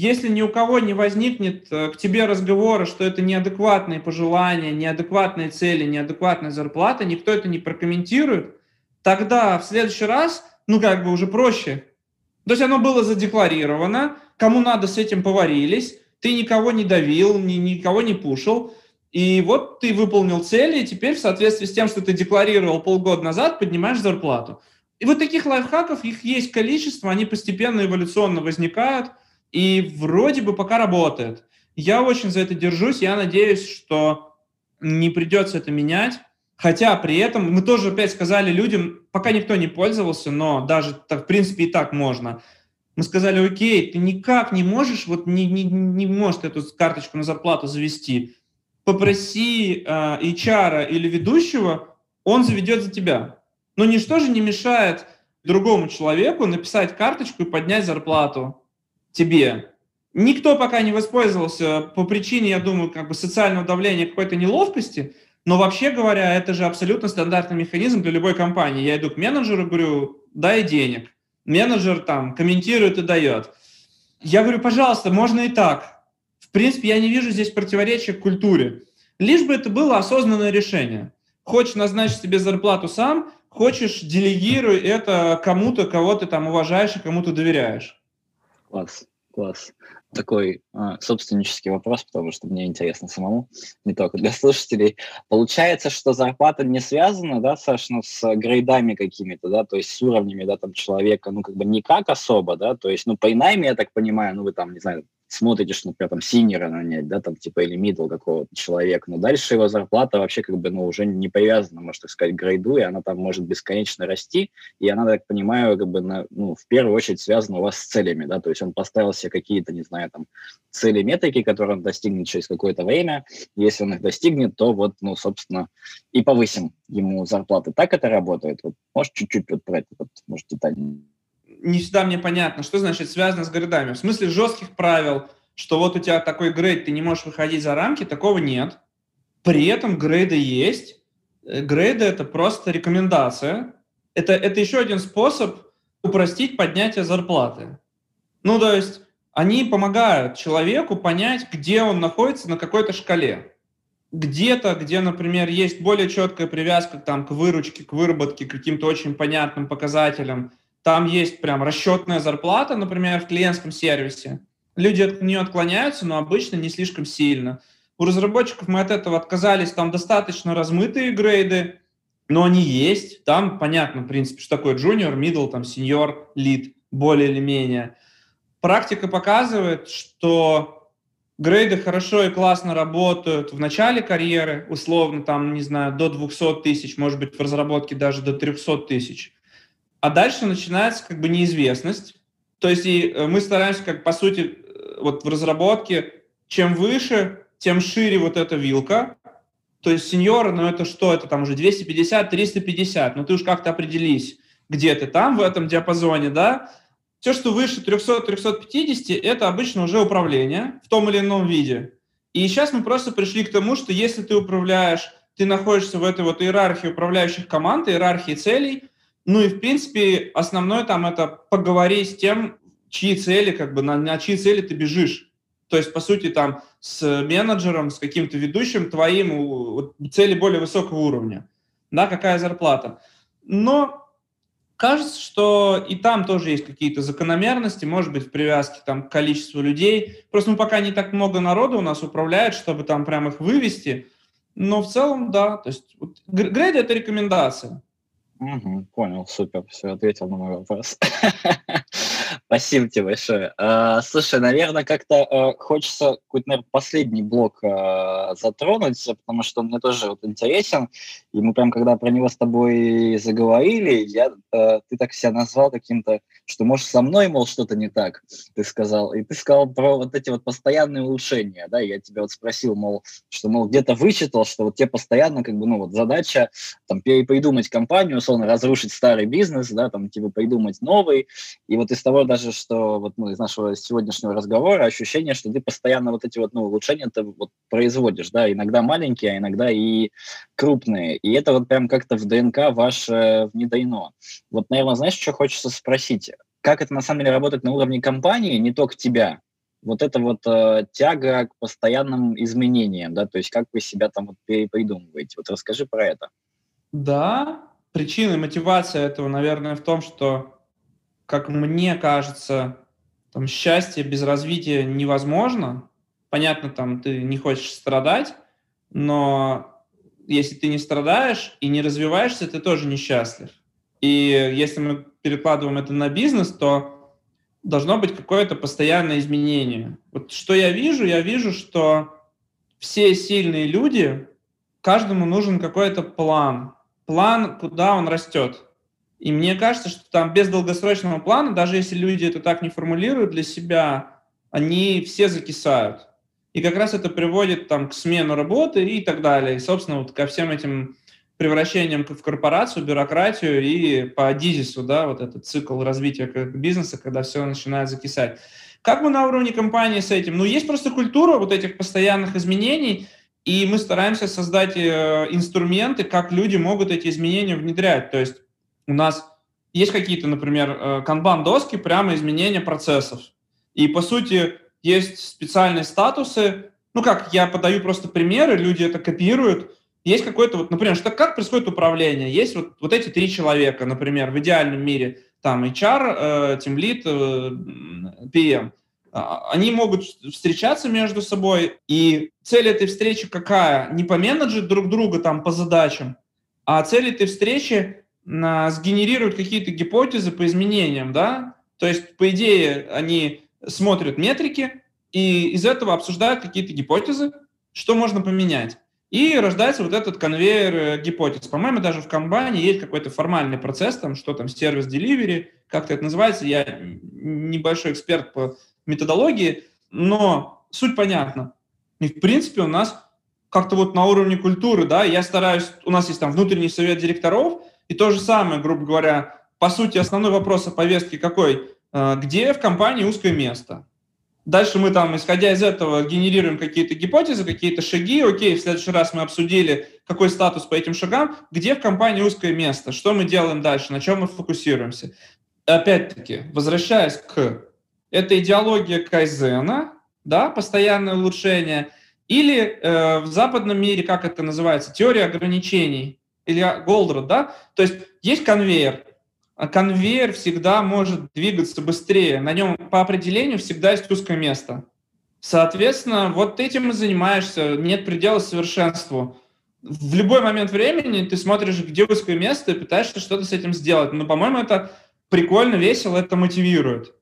[0.00, 5.50] если ни у кого не возникнет э, к тебе разговора, что это неадекватные пожелания, неадекватные
[5.50, 8.56] цели, неадекватная зарплата, никто это не прокомментирует,
[9.02, 11.84] тогда в следующий раз, ну как бы уже проще.
[12.46, 17.54] То есть оно было задекларировано, кому надо с этим поварились, ты никого не давил, ни,
[17.54, 18.74] никого не пушил,
[19.12, 23.22] и вот ты выполнил цели, и теперь в соответствии с тем, что ты декларировал полгода
[23.22, 24.62] назад, поднимаешь зарплату.
[24.98, 29.10] И вот таких лайфхаков, их есть количество, они постепенно эволюционно возникают,
[29.52, 31.44] и вроде бы пока работает.
[31.76, 34.36] Я очень за это держусь, я надеюсь, что
[34.80, 36.20] не придется это менять.
[36.56, 41.24] Хотя при этом мы тоже опять сказали людям, пока никто не пользовался, но даже так,
[41.24, 42.42] в принципе и так можно.
[42.96, 47.22] Мы сказали, окей, ты никак не можешь, вот не, не, не можешь эту карточку на
[47.22, 48.36] зарплату завести.
[48.84, 53.38] Попроси э, HR или ведущего, он заведет за тебя.
[53.76, 55.06] Но ничто же не мешает
[55.44, 58.59] другому человеку написать карточку и поднять зарплату
[59.12, 59.72] тебе.
[60.12, 65.56] Никто пока не воспользовался по причине, я думаю, как бы социального давления, какой-то неловкости, но
[65.56, 68.82] вообще говоря, это же абсолютно стандартный механизм для любой компании.
[68.82, 71.10] Я иду к менеджеру, говорю, дай денег.
[71.44, 73.50] Менеджер там комментирует и дает.
[74.20, 76.02] Я говорю, пожалуйста, можно и так.
[76.40, 78.82] В принципе, я не вижу здесь противоречия к культуре.
[79.18, 81.12] Лишь бы это было осознанное решение.
[81.44, 87.22] Хочешь назначить себе зарплату сам, Хочешь, делегируй это кому-то, кого ты там уважаешь и кому
[87.22, 87.99] то доверяешь.
[88.70, 89.04] Класс,
[89.34, 89.72] класс.
[90.14, 93.48] Такой э, собственнический вопрос, потому что мне интересно самому,
[93.84, 94.96] не только для слушателей.
[95.28, 100.00] Получается, что зарплата не связана, да, Саш, ну, с грейдами какими-то, да, то есть с
[100.02, 103.68] уровнями, да, там, человека, ну, как бы никак особо, да, то есть, ну, по найме,
[103.68, 107.20] я так понимаю, ну, вы там, не знаю, смотрите, что, например, там синера нанять, да,
[107.20, 111.06] там типа или мидл какого-то человека, но дальше его зарплата вообще как бы, ну, уже
[111.06, 114.50] не привязана, можно так сказать, к грейду, и она там может бесконечно расти,
[114.80, 117.86] и она, так понимаю, как бы, на, ну, в первую очередь связана у вас с
[117.86, 120.26] целями, да, то есть он поставил себе какие-то, не знаю, там,
[120.70, 123.24] цели, метрики, которые он достигнет через какое-то время,
[123.56, 125.68] если он их достигнет, то вот, ну, собственно,
[126.12, 127.72] и повысим ему зарплаты.
[127.72, 128.60] Так это работает?
[128.62, 130.98] Вот, может, чуть-чуть вот про это, вот, может, детальнее
[131.62, 133.92] не всегда мне понятно, что значит связано с грейдами.
[133.92, 137.74] В смысле жестких правил, что вот у тебя такой грейд, ты не можешь выходить за
[137.74, 138.78] рамки, такого нет.
[139.42, 140.96] При этом грейды есть.
[141.46, 143.74] Э, грейды– это просто рекомендация.
[144.14, 145.60] Это, это еще один способ
[146.02, 147.78] упростить поднятие зарплаты.
[148.42, 149.02] Ну, то есть
[149.32, 153.54] они помогают человеку понять, где он находится на какой-то шкале.
[154.12, 159.14] Где-то, где, например, есть более четкая привязка там, к выручке, к выработке, к каким-то очень
[159.14, 160.52] понятным показателям,
[160.82, 164.40] там есть прям расчетная зарплата, например, в клиентском сервисе.
[164.76, 167.60] Люди от нее отклоняются, но обычно не слишком сильно.
[167.98, 171.80] У разработчиков мы от этого отказались, там достаточно размытые грейды,
[172.28, 173.24] но они есть.
[173.24, 177.96] Там понятно, в принципе, что такое junior, middle, там, senior, lead, более или менее.
[178.62, 180.92] Практика показывает, что
[181.36, 186.96] грейды хорошо и классно работают в начале карьеры, условно, там, не знаю, до 200 тысяч,
[186.96, 189.34] может быть, в разработке даже до 300 тысяч.
[190.00, 192.14] А дальше начинается как бы неизвестность.
[192.58, 197.44] То есть и э, мы стараемся, как по сути, э, вот в разработке, чем выше,
[197.58, 199.16] тем шире вот эта вилка.
[199.82, 203.70] То есть сеньор, ну это что, это там уже 250, 350, ну ты уж как-то
[203.70, 204.38] определись,
[204.68, 206.70] где ты там в этом диапазоне, да.
[207.20, 211.92] Все, что выше 300-350, это обычно уже управление в том или ином виде.
[212.32, 216.24] И сейчас мы просто пришли к тому, что если ты управляешь, ты находишься в этой
[216.24, 218.84] вот иерархии управляющих команд, иерархии целей,
[219.26, 222.58] ну и, в принципе, основное там это поговорить с тем,
[222.88, 225.30] чьи цели, как бы, на, на чьи цели ты бежишь.
[225.68, 231.48] То есть, по сути, там с менеджером, с каким-то ведущим твоим цели более высокого уровня.
[231.92, 233.00] Да, какая зарплата.
[233.44, 234.08] Но
[234.76, 239.60] кажется, что и там тоже есть какие-то закономерности, может быть, в привязке там, к количеству
[239.60, 240.24] людей.
[240.32, 244.08] Просто ну, пока не так много народу у нас управляет, чтобы там прям их вывести.
[244.56, 245.56] Но в целом, да.
[245.58, 247.82] То есть вот, грейд– это рекомендация.
[248.40, 250.96] Угу, понял, супер, все, ответил на мой вопрос.
[252.46, 253.52] Спасибо тебе большое.
[253.58, 259.66] А, слушай, наверное, как-то а, хочется какой-то, наверное, последний блок а, затронуть, потому что он
[259.66, 260.88] мне тоже вот интересен.
[261.32, 266.20] И мы прям, когда про него с тобой заговорили, я, ты так себя назвал каким-то,
[266.44, 268.24] что, может, со мной, мол, что-то не так,
[268.54, 269.12] ты сказал.
[269.12, 273.04] И ты сказал про вот эти вот постоянные улучшения, да, я тебя вот спросил, мол,
[273.28, 276.50] что, мол, где-то вычитал, что вот тебе постоянно, как бы, ну, вот задача,
[276.88, 281.26] там, придумать компанию, условно, разрушить старый бизнес, да, там, типа, придумать новый.
[281.68, 285.60] И вот из того даже что вот ну, из нашего сегодняшнего разговора ощущение, что ты
[285.60, 290.10] постоянно вот эти вот ну, улучшения ты вот производишь, да, иногда маленькие, а иногда и
[290.54, 291.16] крупные.
[291.16, 294.12] И это вот прям как-то в ДНК ваше внедрено.
[294.50, 296.30] Вот, наверное, знаешь, что хочется спросить?
[296.60, 299.40] Как это на самом деле работает на уровне компании, не только тебя?
[299.82, 304.26] Вот это вот э, тяга к постоянным изменениям, да, то есть как вы себя там
[304.26, 305.36] вот придумываете.
[305.38, 306.28] Вот расскажи про это.
[306.92, 310.56] Да, причина и мотивация этого, наверное, в том, что
[311.26, 312.78] как мне кажется,
[313.32, 315.88] там, счастье без развития невозможно.
[316.28, 318.34] Понятно, там, ты не хочешь страдать,
[318.90, 319.84] но
[320.26, 323.50] если ты не страдаешь и не развиваешься, ты тоже несчастлив.
[324.00, 327.16] И если мы перекладываем это на бизнес, то
[327.62, 329.98] должно быть какое-то постоянное изменение.
[330.12, 331.04] Вот что я вижу?
[331.04, 332.16] Я вижу, что
[332.78, 334.26] все сильные люди,
[334.80, 336.74] каждому нужен какой-то план.
[337.10, 338.62] План, куда он растет.
[339.18, 343.32] И мне кажется, что там без долгосрочного плана, даже если люди это так не формулируют
[343.32, 344.20] для себя,
[344.52, 346.06] они все закисают.
[346.52, 349.56] И как раз это приводит там, к смену работы и так далее.
[349.56, 350.94] И, собственно, вот ко всем этим
[351.36, 357.44] превращениям в корпорацию, бюрократию и по дизису, да, вот этот цикл развития бизнеса, когда все
[357.44, 358.38] начинает закисать.
[358.82, 360.38] Как мы на уровне компании с этим?
[360.38, 363.08] Ну, есть просто культура вот этих постоянных изменений,
[363.44, 368.10] и мы стараемся создать э, инструменты, как люди могут эти изменения внедрять.
[368.10, 368.36] То есть
[368.86, 369.26] у нас
[369.72, 373.20] есть какие-то, например, э, канбан-доски, прямо изменения процессов.
[373.74, 376.70] И, по сути, есть специальные статусы.
[376.94, 379.70] Ну как, я подаю просто примеры, люди это копируют.
[380.04, 382.32] Есть какой-то, вот, например, что, как происходит управление?
[382.32, 388.30] Есть вот, вот эти три человека, например, в идеальном мире, там HR, э, Team Lead,
[388.32, 388.72] PM.
[389.12, 393.92] А, они могут встречаться между собой, и цель этой встречи какая?
[393.92, 396.16] Не поменеджить друг друга там по задачам,
[396.64, 403.48] а цель этой встречи сгенерируют какие-то гипотезы по изменениям, да, то есть, по идее, они
[403.66, 404.82] смотрят метрики
[405.12, 407.32] и из этого обсуждают какие-то гипотезы,
[407.72, 408.76] что можно поменять.
[409.10, 411.48] И рождается вот этот конвейер э, гипотез.
[411.48, 416.04] По-моему, даже в комбайне есть какой-то формальный процесс, там, что там, сервис delivery, как-то это
[416.04, 416.46] называется.
[416.46, 418.56] Я небольшой эксперт по
[418.90, 421.54] методологии, но суть понятна.
[422.00, 423.04] И, в принципе, у нас
[423.48, 427.62] как-то вот на уровне культуры, да, я стараюсь, у нас есть там внутренний совет директоров,
[427.88, 431.70] и то же самое, грубо говоря, по сути, основной вопрос о повестке какой?
[431.92, 433.86] Э, где в компании узкое место?
[434.46, 438.22] Дальше мы там, исходя из этого, генерируем какие-то гипотезы, какие-то шаги.
[438.22, 442.54] Окей, в следующий раз мы обсудили, какой статус по этим шагам, где в компании узкое
[442.54, 445.12] место, что мы делаем дальше, на чем мы фокусируемся.
[445.66, 447.69] Опять-таки, возвращаясь к
[448.10, 449.92] это идеология кайзена,
[450.24, 451.88] да, постоянное улучшение,
[452.28, 457.94] или э, в западном мире, как это называется, теория ограничений, или Голдрат, да, то есть
[458.22, 459.04] есть конвейер,
[459.56, 464.84] а конвейер всегда может двигаться быстрее, на нем по определению всегда есть узкое место.
[465.40, 469.38] Соответственно, вот этим и занимаешься, нет предела совершенству.
[469.82, 474.12] В любой момент времени ты смотришь, где узкое место, и пытаешься что-то с этим сделать.
[474.12, 474.92] Но, по-моему, это
[475.30, 477.14] прикольно, весело, это мотивирует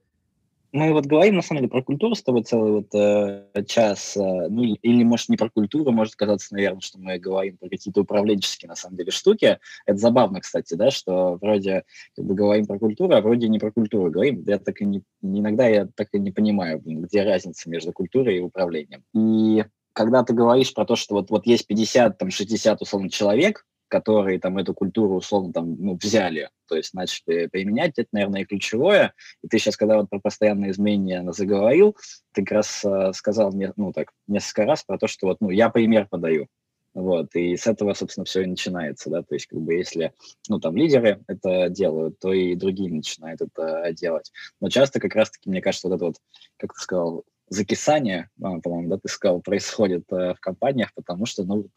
[0.72, 4.48] мы вот говорим, на самом деле, про культуру с тобой целый вот э, час, э,
[4.48, 8.68] ну, или, может, не про культуру, может казаться, наверное, что мы говорим про какие-то управленческие,
[8.68, 9.58] на самом деле, штуки.
[9.86, 13.72] Это забавно, кстати, да, что вроде как бы говорим про культуру, а вроде не про
[13.72, 14.44] культуру говорим.
[14.46, 18.40] Я так и не, иногда я так и не понимаю, где разница между культурой и
[18.40, 19.02] управлением.
[19.14, 19.64] И
[19.94, 24.38] когда ты говоришь про то, что вот, вот есть 50, там, 60, условно, человек, которые
[24.38, 29.14] там эту культуру условно там ну, взяли, то есть начали применять, это, наверное, и ключевое.
[29.42, 31.96] И ты сейчас, когда вот про постоянные изменения заговорил,
[32.32, 35.50] ты как раз э, сказал мне, ну так, несколько раз про то, что вот, ну,
[35.50, 36.46] я пример подаю.
[36.94, 40.12] Вот, и с этого, собственно, все и начинается, да, то есть, как бы, если,
[40.48, 44.32] ну, там, лидеры это делают, то и другие начинают это делать.
[44.60, 46.16] Но часто, как раз-таки, мне кажется, вот это вот,
[46.56, 51.44] как ты сказал, закисание, а, по-моему, да, ты сказал, происходит э, в компаниях, потому что,
[51.44, 51.70] ну, вот,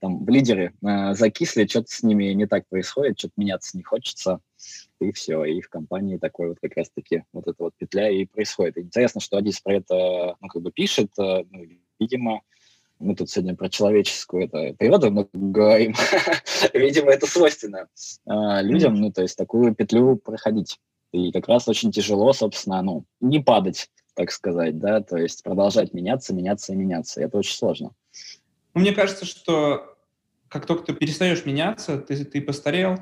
[0.00, 4.40] там, лидеры э, закисли, что-то с ними не так происходит, что-то меняться не хочется,
[5.00, 8.76] и все, и в компании такой вот как раз-таки вот эта вот петля и происходит.
[8.78, 11.64] И интересно, что Адис про это, ну, как бы пишет, э, ну,
[11.98, 12.42] видимо,
[12.98, 15.94] мы тут сегодня про человеческую это, природу много говорим,
[16.74, 17.88] видимо, это свойственно
[18.26, 20.78] э, людям, ну, то есть такую петлю проходить.
[21.12, 25.92] И как раз очень тяжело, собственно, ну, не падать так сказать, да, то есть продолжать
[25.92, 27.20] меняться, меняться и меняться.
[27.20, 27.92] Это очень сложно.
[28.74, 29.96] Ну, мне кажется, что
[30.48, 32.98] как только ты перестаешь меняться, ты, ты постарел,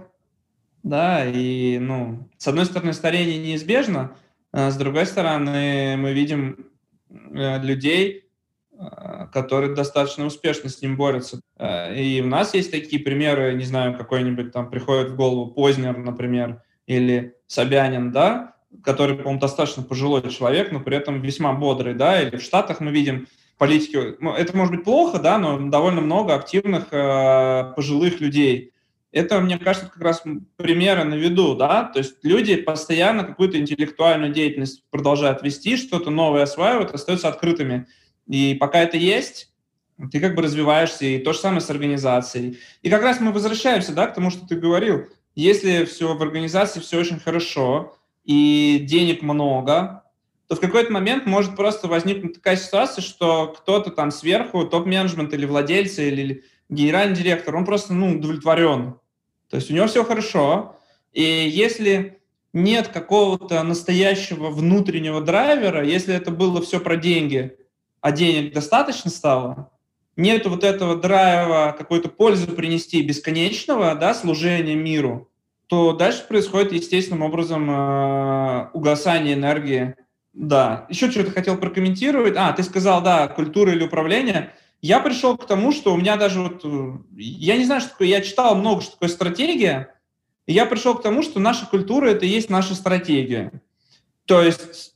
[0.82, 4.16] да, и, ну, с одной стороны, старение неизбежно,
[4.52, 6.70] а с другой стороны, мы видим
[7.10, 8.28] э, людей,
[8.72, 11.40] э, которые достаточно успешно с ним борются.
[11.58, 15.96] Э, и у нас есть такие примеры, не знаю, какой-нибудь там приходит в голову Познер,
[15.96, 22.20] например, или Собянин, да, который, по-моему, достаточно пожилой человек, но при этом весьма бодрый, да,
[22.20, 23.26] или в Штатах мы видим
[23.58, 28.72] политики, ну, это может быть плохо, да, но довольно много активных э, пожилых людей.
[29.12, 30.24] Это, мне кажется, как раз
[30.56, 36.42] примеры на виду, да, то есть люди постоянно какую-то интеллектуальную деятельность продолжают вести, что-то новое
[36.42, 37.86] осваивают, остаются открытыми.
[38.26, 39.52] И пока это есть,
[40.10, 42.58] ты как бы развиваешься, и то же самое с организацией.
[42.82, 45.06] И как раз мы возвращаемся, да, к тому, что ты говорил.
[45.36, 50.04] Если все в организации все очень хорошо, и денег много,
[50.48, 55.46] то в какой-то момент может просто возникнуть такая ситуация, что кто-то там сверху, топ-менеджмент или
[55.46, 58.96] владельцы, или генеральный директор, он просто ну, удовлетворен.
[59.48, 60.76] То есть у него все хорошо.
[61.12, 62.20] И если
[62.52, 67.56] нет какого-то настоящего внутреннего драйвера, если это было все про деньги,
[68.00, 69.70] а денег достаточно стало,
[70.16, 75.30] нет вот этого драйва какой-то пользу принести бесконечного, да, служения миру,
[75.74, 79.96] то дальше происходит естественным образом э, угасание энергии.
[80.32, 80.86] Да.
[80.88, 82.36] Еще что-то хотел прокомментировать.
[82.36, 84.54] А, ты сказал, да, культура или управление.
[84.80, 86.60] Я пришел к тому, что у меня даже вот...
[86.64, 88.06] Э, я не знаю, что такое...
[88.06, 89.96] Я читал много, что такое стратегия.
[90.46, 93.50] И я пришел к тому, что наша культура– это и есть наша стратегия.
[94.26, 94.93] То есть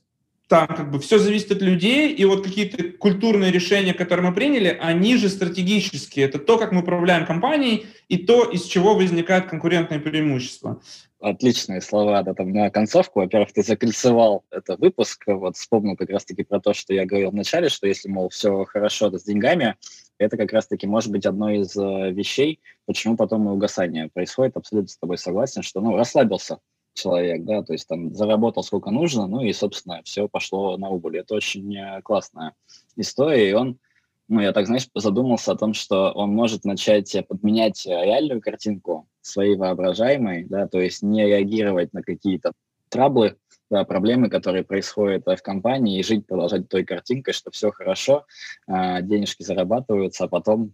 [0.49, 4.75] там как бы все зависит от людей, и вот какие-то культурные решения, которые мы приняли,
[4.81, 6.25] они же стратегические.
[6.25, 10.81] Это то, как мы управляем компанией, и то, из чего возникает конкурентное преимущество.
[11.19, 13.19] Отличные слова да, там, на концовку.
[13.19, 15.23] Во-первых, ты закольцевал это выпуск.
[15.27, 19.11] Вот вспомнил как раз-таки про то, что я говорил вначале, что если, мол, все хорошо
[19.11, 19.75] да, с деньгами,
[20.17, 24.57] это как раз-таки может быть одной из э, вещей, почему потом и угасание происходит.
[24.57, 26.57] Абсолютно с тобой согласен, что ну, расслабился
[26.99, 31.19] человек, да, то есть там заработал сколько нужно, ну и, собственно, все пошло на убыль.
[31.19, 32.53] Это очень э, классная
[32.95, 33.79] история, и он,
[34.27, 39.55] ну, я так, знаешь, задумался о том, что он может начать подменять реальную картинку своей
[39.55, 42.51] воображаемой, да, то есть не реагировать на какие-то
[42.89, 43.37] траблы,
[43.69, 48.25] да, проблемы, которые происходят в компании, и жить, продолжать той картинкой, что все хорошо,
[48.67, 50.73] а, денежки зарабатываются, а потом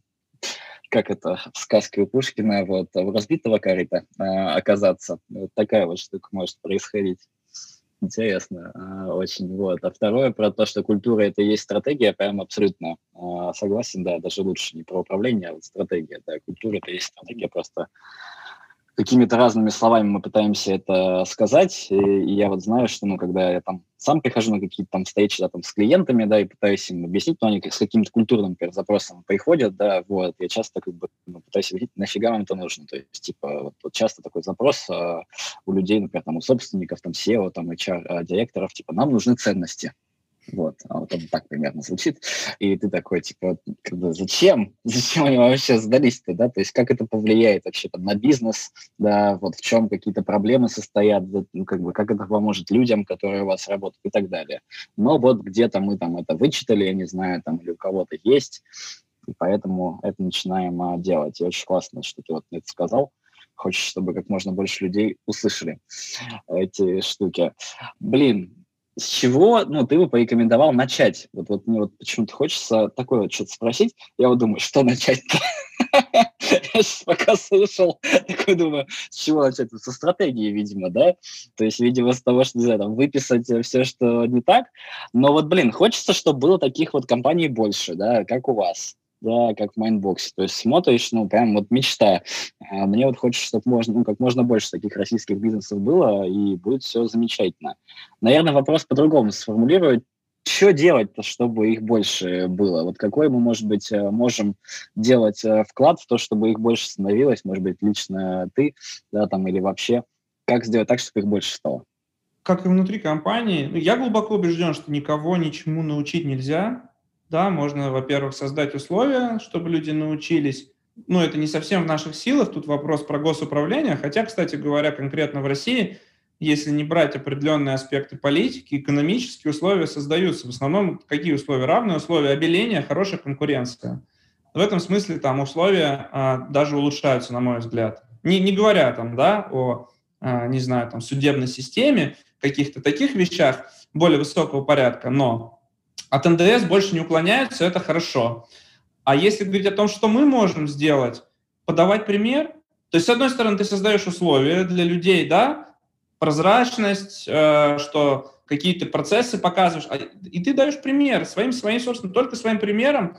[0.96, 5.18] как это в сказке у Пушкина, вот, у разбитого корыта э, оказаться.
[5.28, 7.20] Вот такая вот штука может происходить.
[8.00, 9.54] Интересно э, очень.
[9.58, 9.84] Вот.
[9.84, 14.20] А второе про то, что культура это и есть стратегия, прям абсолютно э, согласен, да,
[14.20, 16.22] даже лучше не про управление, а вот стратегия.
[16.26, 17.88] Да, культура это и есть стратегия, просто
[18.96, 21.88] какими-то разными словами мы пытаемся это сказать.
[21.90, 25.04] И, и я вот знаю, что, ну, когда я там сам прихожу на какие-то там
[25.04, 28.52] встречи да, там, с клиентами, да, и пытаюсь им объяснить, но они с каким-то культурным,
[28.52, 32.56] например, запросом приходят, да, вот, я часто как бы ну, пытаюсь объяснить, нафига вам это
[32.56, 35.24] нужно, то есть, типа, вот, вот часто такой запрос а,
[35.66, 39.94] у людей, например, там, у собственников, там, SEO, там, HR-директоров, типа, нам нужны ценности,
[40.52, 42.22] вот, а вот он так примерно звучит.
[42.60, 43.58] И ты такой, типа,
[43.92, 44.74] бы, зачем?
[44.84, 46.50] Зачем они вообще сдались-то, да?
[46.50, 50.70] То есть как это повлияет вообще там, на бизнес, да, вот в чем какие-то проблемы
[50.70, 51.24] состоят,
[51.54, 54.62] ну, как бы, как это поможет людям, которые у вас работают и так далее.
[54.98, 58.64] Но вот где-то мы там это вычитали, я не знаю, там, или у кого-то есть,
[59.28, 61.40] и поэтому это начинаем а, делать.
[61.42, 63.12] И очень классно, что ты вот это сказал.
[63.56, 65.80] Хочешь, чтобы как можно больше людей услышали
[66.48, 67.54] эти штуки.
[68.00, 68.65] Блин,
[68.98, 71.28] с чего, ну, ты бы порекомендовал начать?
[71.34, 73.94] Вот, вот мне вот почему-то хочется такое вот что-то спросить.
[74.18, 75.38] Я вот думаю, что начать-то?
[76.74, 79.70] Я сейчас пока слушал, такой думаю, с чего начать?
[79.72, 81.16] Со стратегии, видимо, да?
[81.56, 84.68] То есть, видимо, с того, что, не знаю, там, выписать все, что не так.
[85.12, 89.54] Но вот, блин, хочется, чтобы было таких вот компаний больше, да, как у вас да,
[89.56, 90.32] как в Mindbox е.
[90.36, 92.22] То есть смотришь, ну, прям вот мечта.
[92.70, 96.56] А мне вот хочется, чтобы можно, ну, как можно больше таких российских бизнесов было, и
[96.56, 97.76] будет все замечательно.
[98.22, 100.04] Наверное, вопрос по-другому сформулировать.
[100.48, 102.84] Что делать-то, чтобы их больше было?
[102.84, 104.56] Вот какой мы, может быть, э, можем
[104.96, 107.44] делать э, вклад в то, чтобы их больше становилось?
[107.44, 108.76] Может быть, лично ты,
[109.12, 110.04] да, там, или вообще.
[110.46, 111.84] Как сделать так, чтобы их больше стало?
[112.44, 116.92] Как и внутри компании, ну, я глубоко убежден, что никого ничему научить нельзя,
[117.30, 120.72] да, можно, во-первых, создать условия, чтобы люди научились.
[121.08, 125.42] Ну, это не совсем в наших силах, тут вопрос про госуправление, хотя, кстати говоря, конкретно
[125.42, 126.00] в России,
[126.40, 130.48] если не брать определенные аспекты политики, экономические условия создаются.
[130.48, 131.66] В основном какие условия?
[131.66, 134.02] Равные условия обеления, хорошая конкуренция.
[134.54, 138.04] В этом смысле там условия а, даже улучшаются, на мой взгляд.
[138.24, 139.90] Не, не говоря там, да, о,
[140.22, 145.55] а, не знаю, там, судебной системе, каких-то таких вещах более высокого порядка, но
[146.10, 148.48] от НДС больше не уклоняются, это хорошо.
[149.04, 151.24] А если говорить о том, что мы можем сделать,
[151.66, 152.54] подавать пример,
[152.90, 155.76] то есть, с одной стороны, ты создаешь условия для людей, да,
[156.20, 162.36] прозрачность, э, что какие-то процессы показываешь, а, и ты даешь пример своим, своим, собственно, только
[162.36, 163.18] своим примером.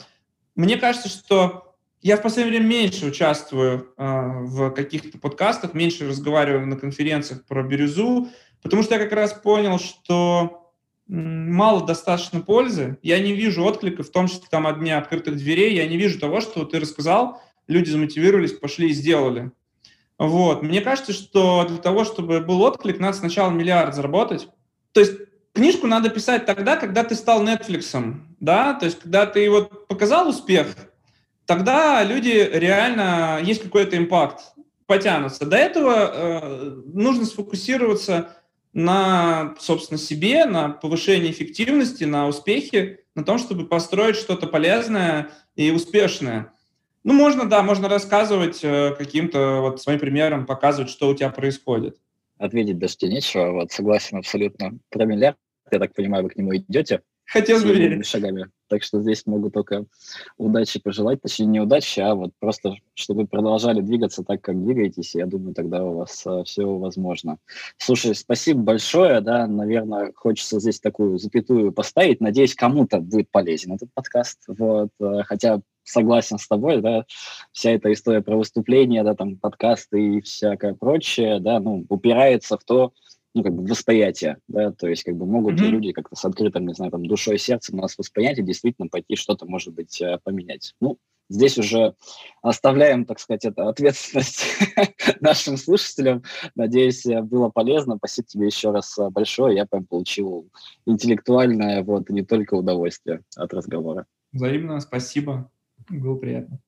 [0.55, 4.05] Мне кажется, что я в последнее время меньше участвую э,
[4.45, 8.28] в каких-то подкастах, меньше разговариваю на конференциях про бирюзу,
[8.62, 10.66] потому что я как раз понял, что
[11.09, 12.99] мало достаточно пользы.
[13.03, 15.75] Я не вижу отклика в том, что там одни открытых дверей.
[15.75, 19.53] Я не вижу того, что ты рассказал, люди замотивировались, пошли и сделали.
[20.19, 20.63] Вот.
[20.63, 24.49] Мне кажется, что для того, чтобы был отклик, надо сначала миллиард заработать.
[24.93, 25.13] То есть
[25.53, 30.29] книжку надо писать тогда, когда ты стал Netflix, да, то есть когда ты вот показал
[30.29, 30.69] успех,
[31.47, 34.41] тогда люди реально, есть какой-то импакт,
[34.87, 35.47] потянутся.
[35.47, 38.37] До этого э, нужно сфокусироваться
[38.77, 45.70] на, собственно, себе, на повышение эффективности, на успехе, на том, чтобы построить что-то полезное и
[45.70, 46.53] успешное.
[47.03, 51.97] Ну, можно, да, можно рассказывать э, каким-то вот своим примером, показывать, что у тебя происходит.
[52.37, 54.79] Ответить даже нечего, вот согласен абсолютно.
[54.91, 55.39] Про миллиард,
[55.70, 57.01] я так понимаю, вы к нему идете.
[57.27, 58.07] Хотел бы верить.
[58.07, 58.49] шагами.
[58.68, 59.85] Так что здесь могу только
[60.39, 65.14] удачи пожелать, точнее не удачи, а вот просто, чтобы вы продолжали двигаться так, как двигаетесь,
[65.14, 67.39] я думаю, тогда у вас а, все возможно.
[67.79, 73.91] Слушай, спасибо большое, да, наверное, хочется здесь такую запятую поставить, надеюсь, кому-то будет полезен этот
[73.93, 77.07] подкаст, вот, а, хотя согласен с тобой, да,
[77.53, 82.64] вся эта история про выступления, да, там, подкасты и всякое прочее, да, ну, упирается в
[82.64, 82.93] то,
[83.37, 85.68] ну, как бы восприятие, да, то есть, как бы могут mm-hmm.
[85.68, 89.14] люди как-то с открытым, не знаю, там, душой и сердцем у нас восприятие действительно пойти
[89.14, 90.74] что-то, может быть, э, поменять.
[90.80, 90.97] Ну,
[91.28, 91.95] здесь уже
[92.41, 94.47] оставляем, так сказать, это ответственность
[95.20, 96.22] нашим слушателям.
[96.55, 97.97] Надеюсь, э, было полезно.
[97.99, 99.55] Спасибо тебе еще раз э, большое.
[99.55, 100.49] Я прям получил
[100.87, 104.07] интеллектуальное, вот, не только удовольствие от разговора.
[104.32, 105.51] Взаимно, спасибо.
[105.91, 106.59] Было приятно.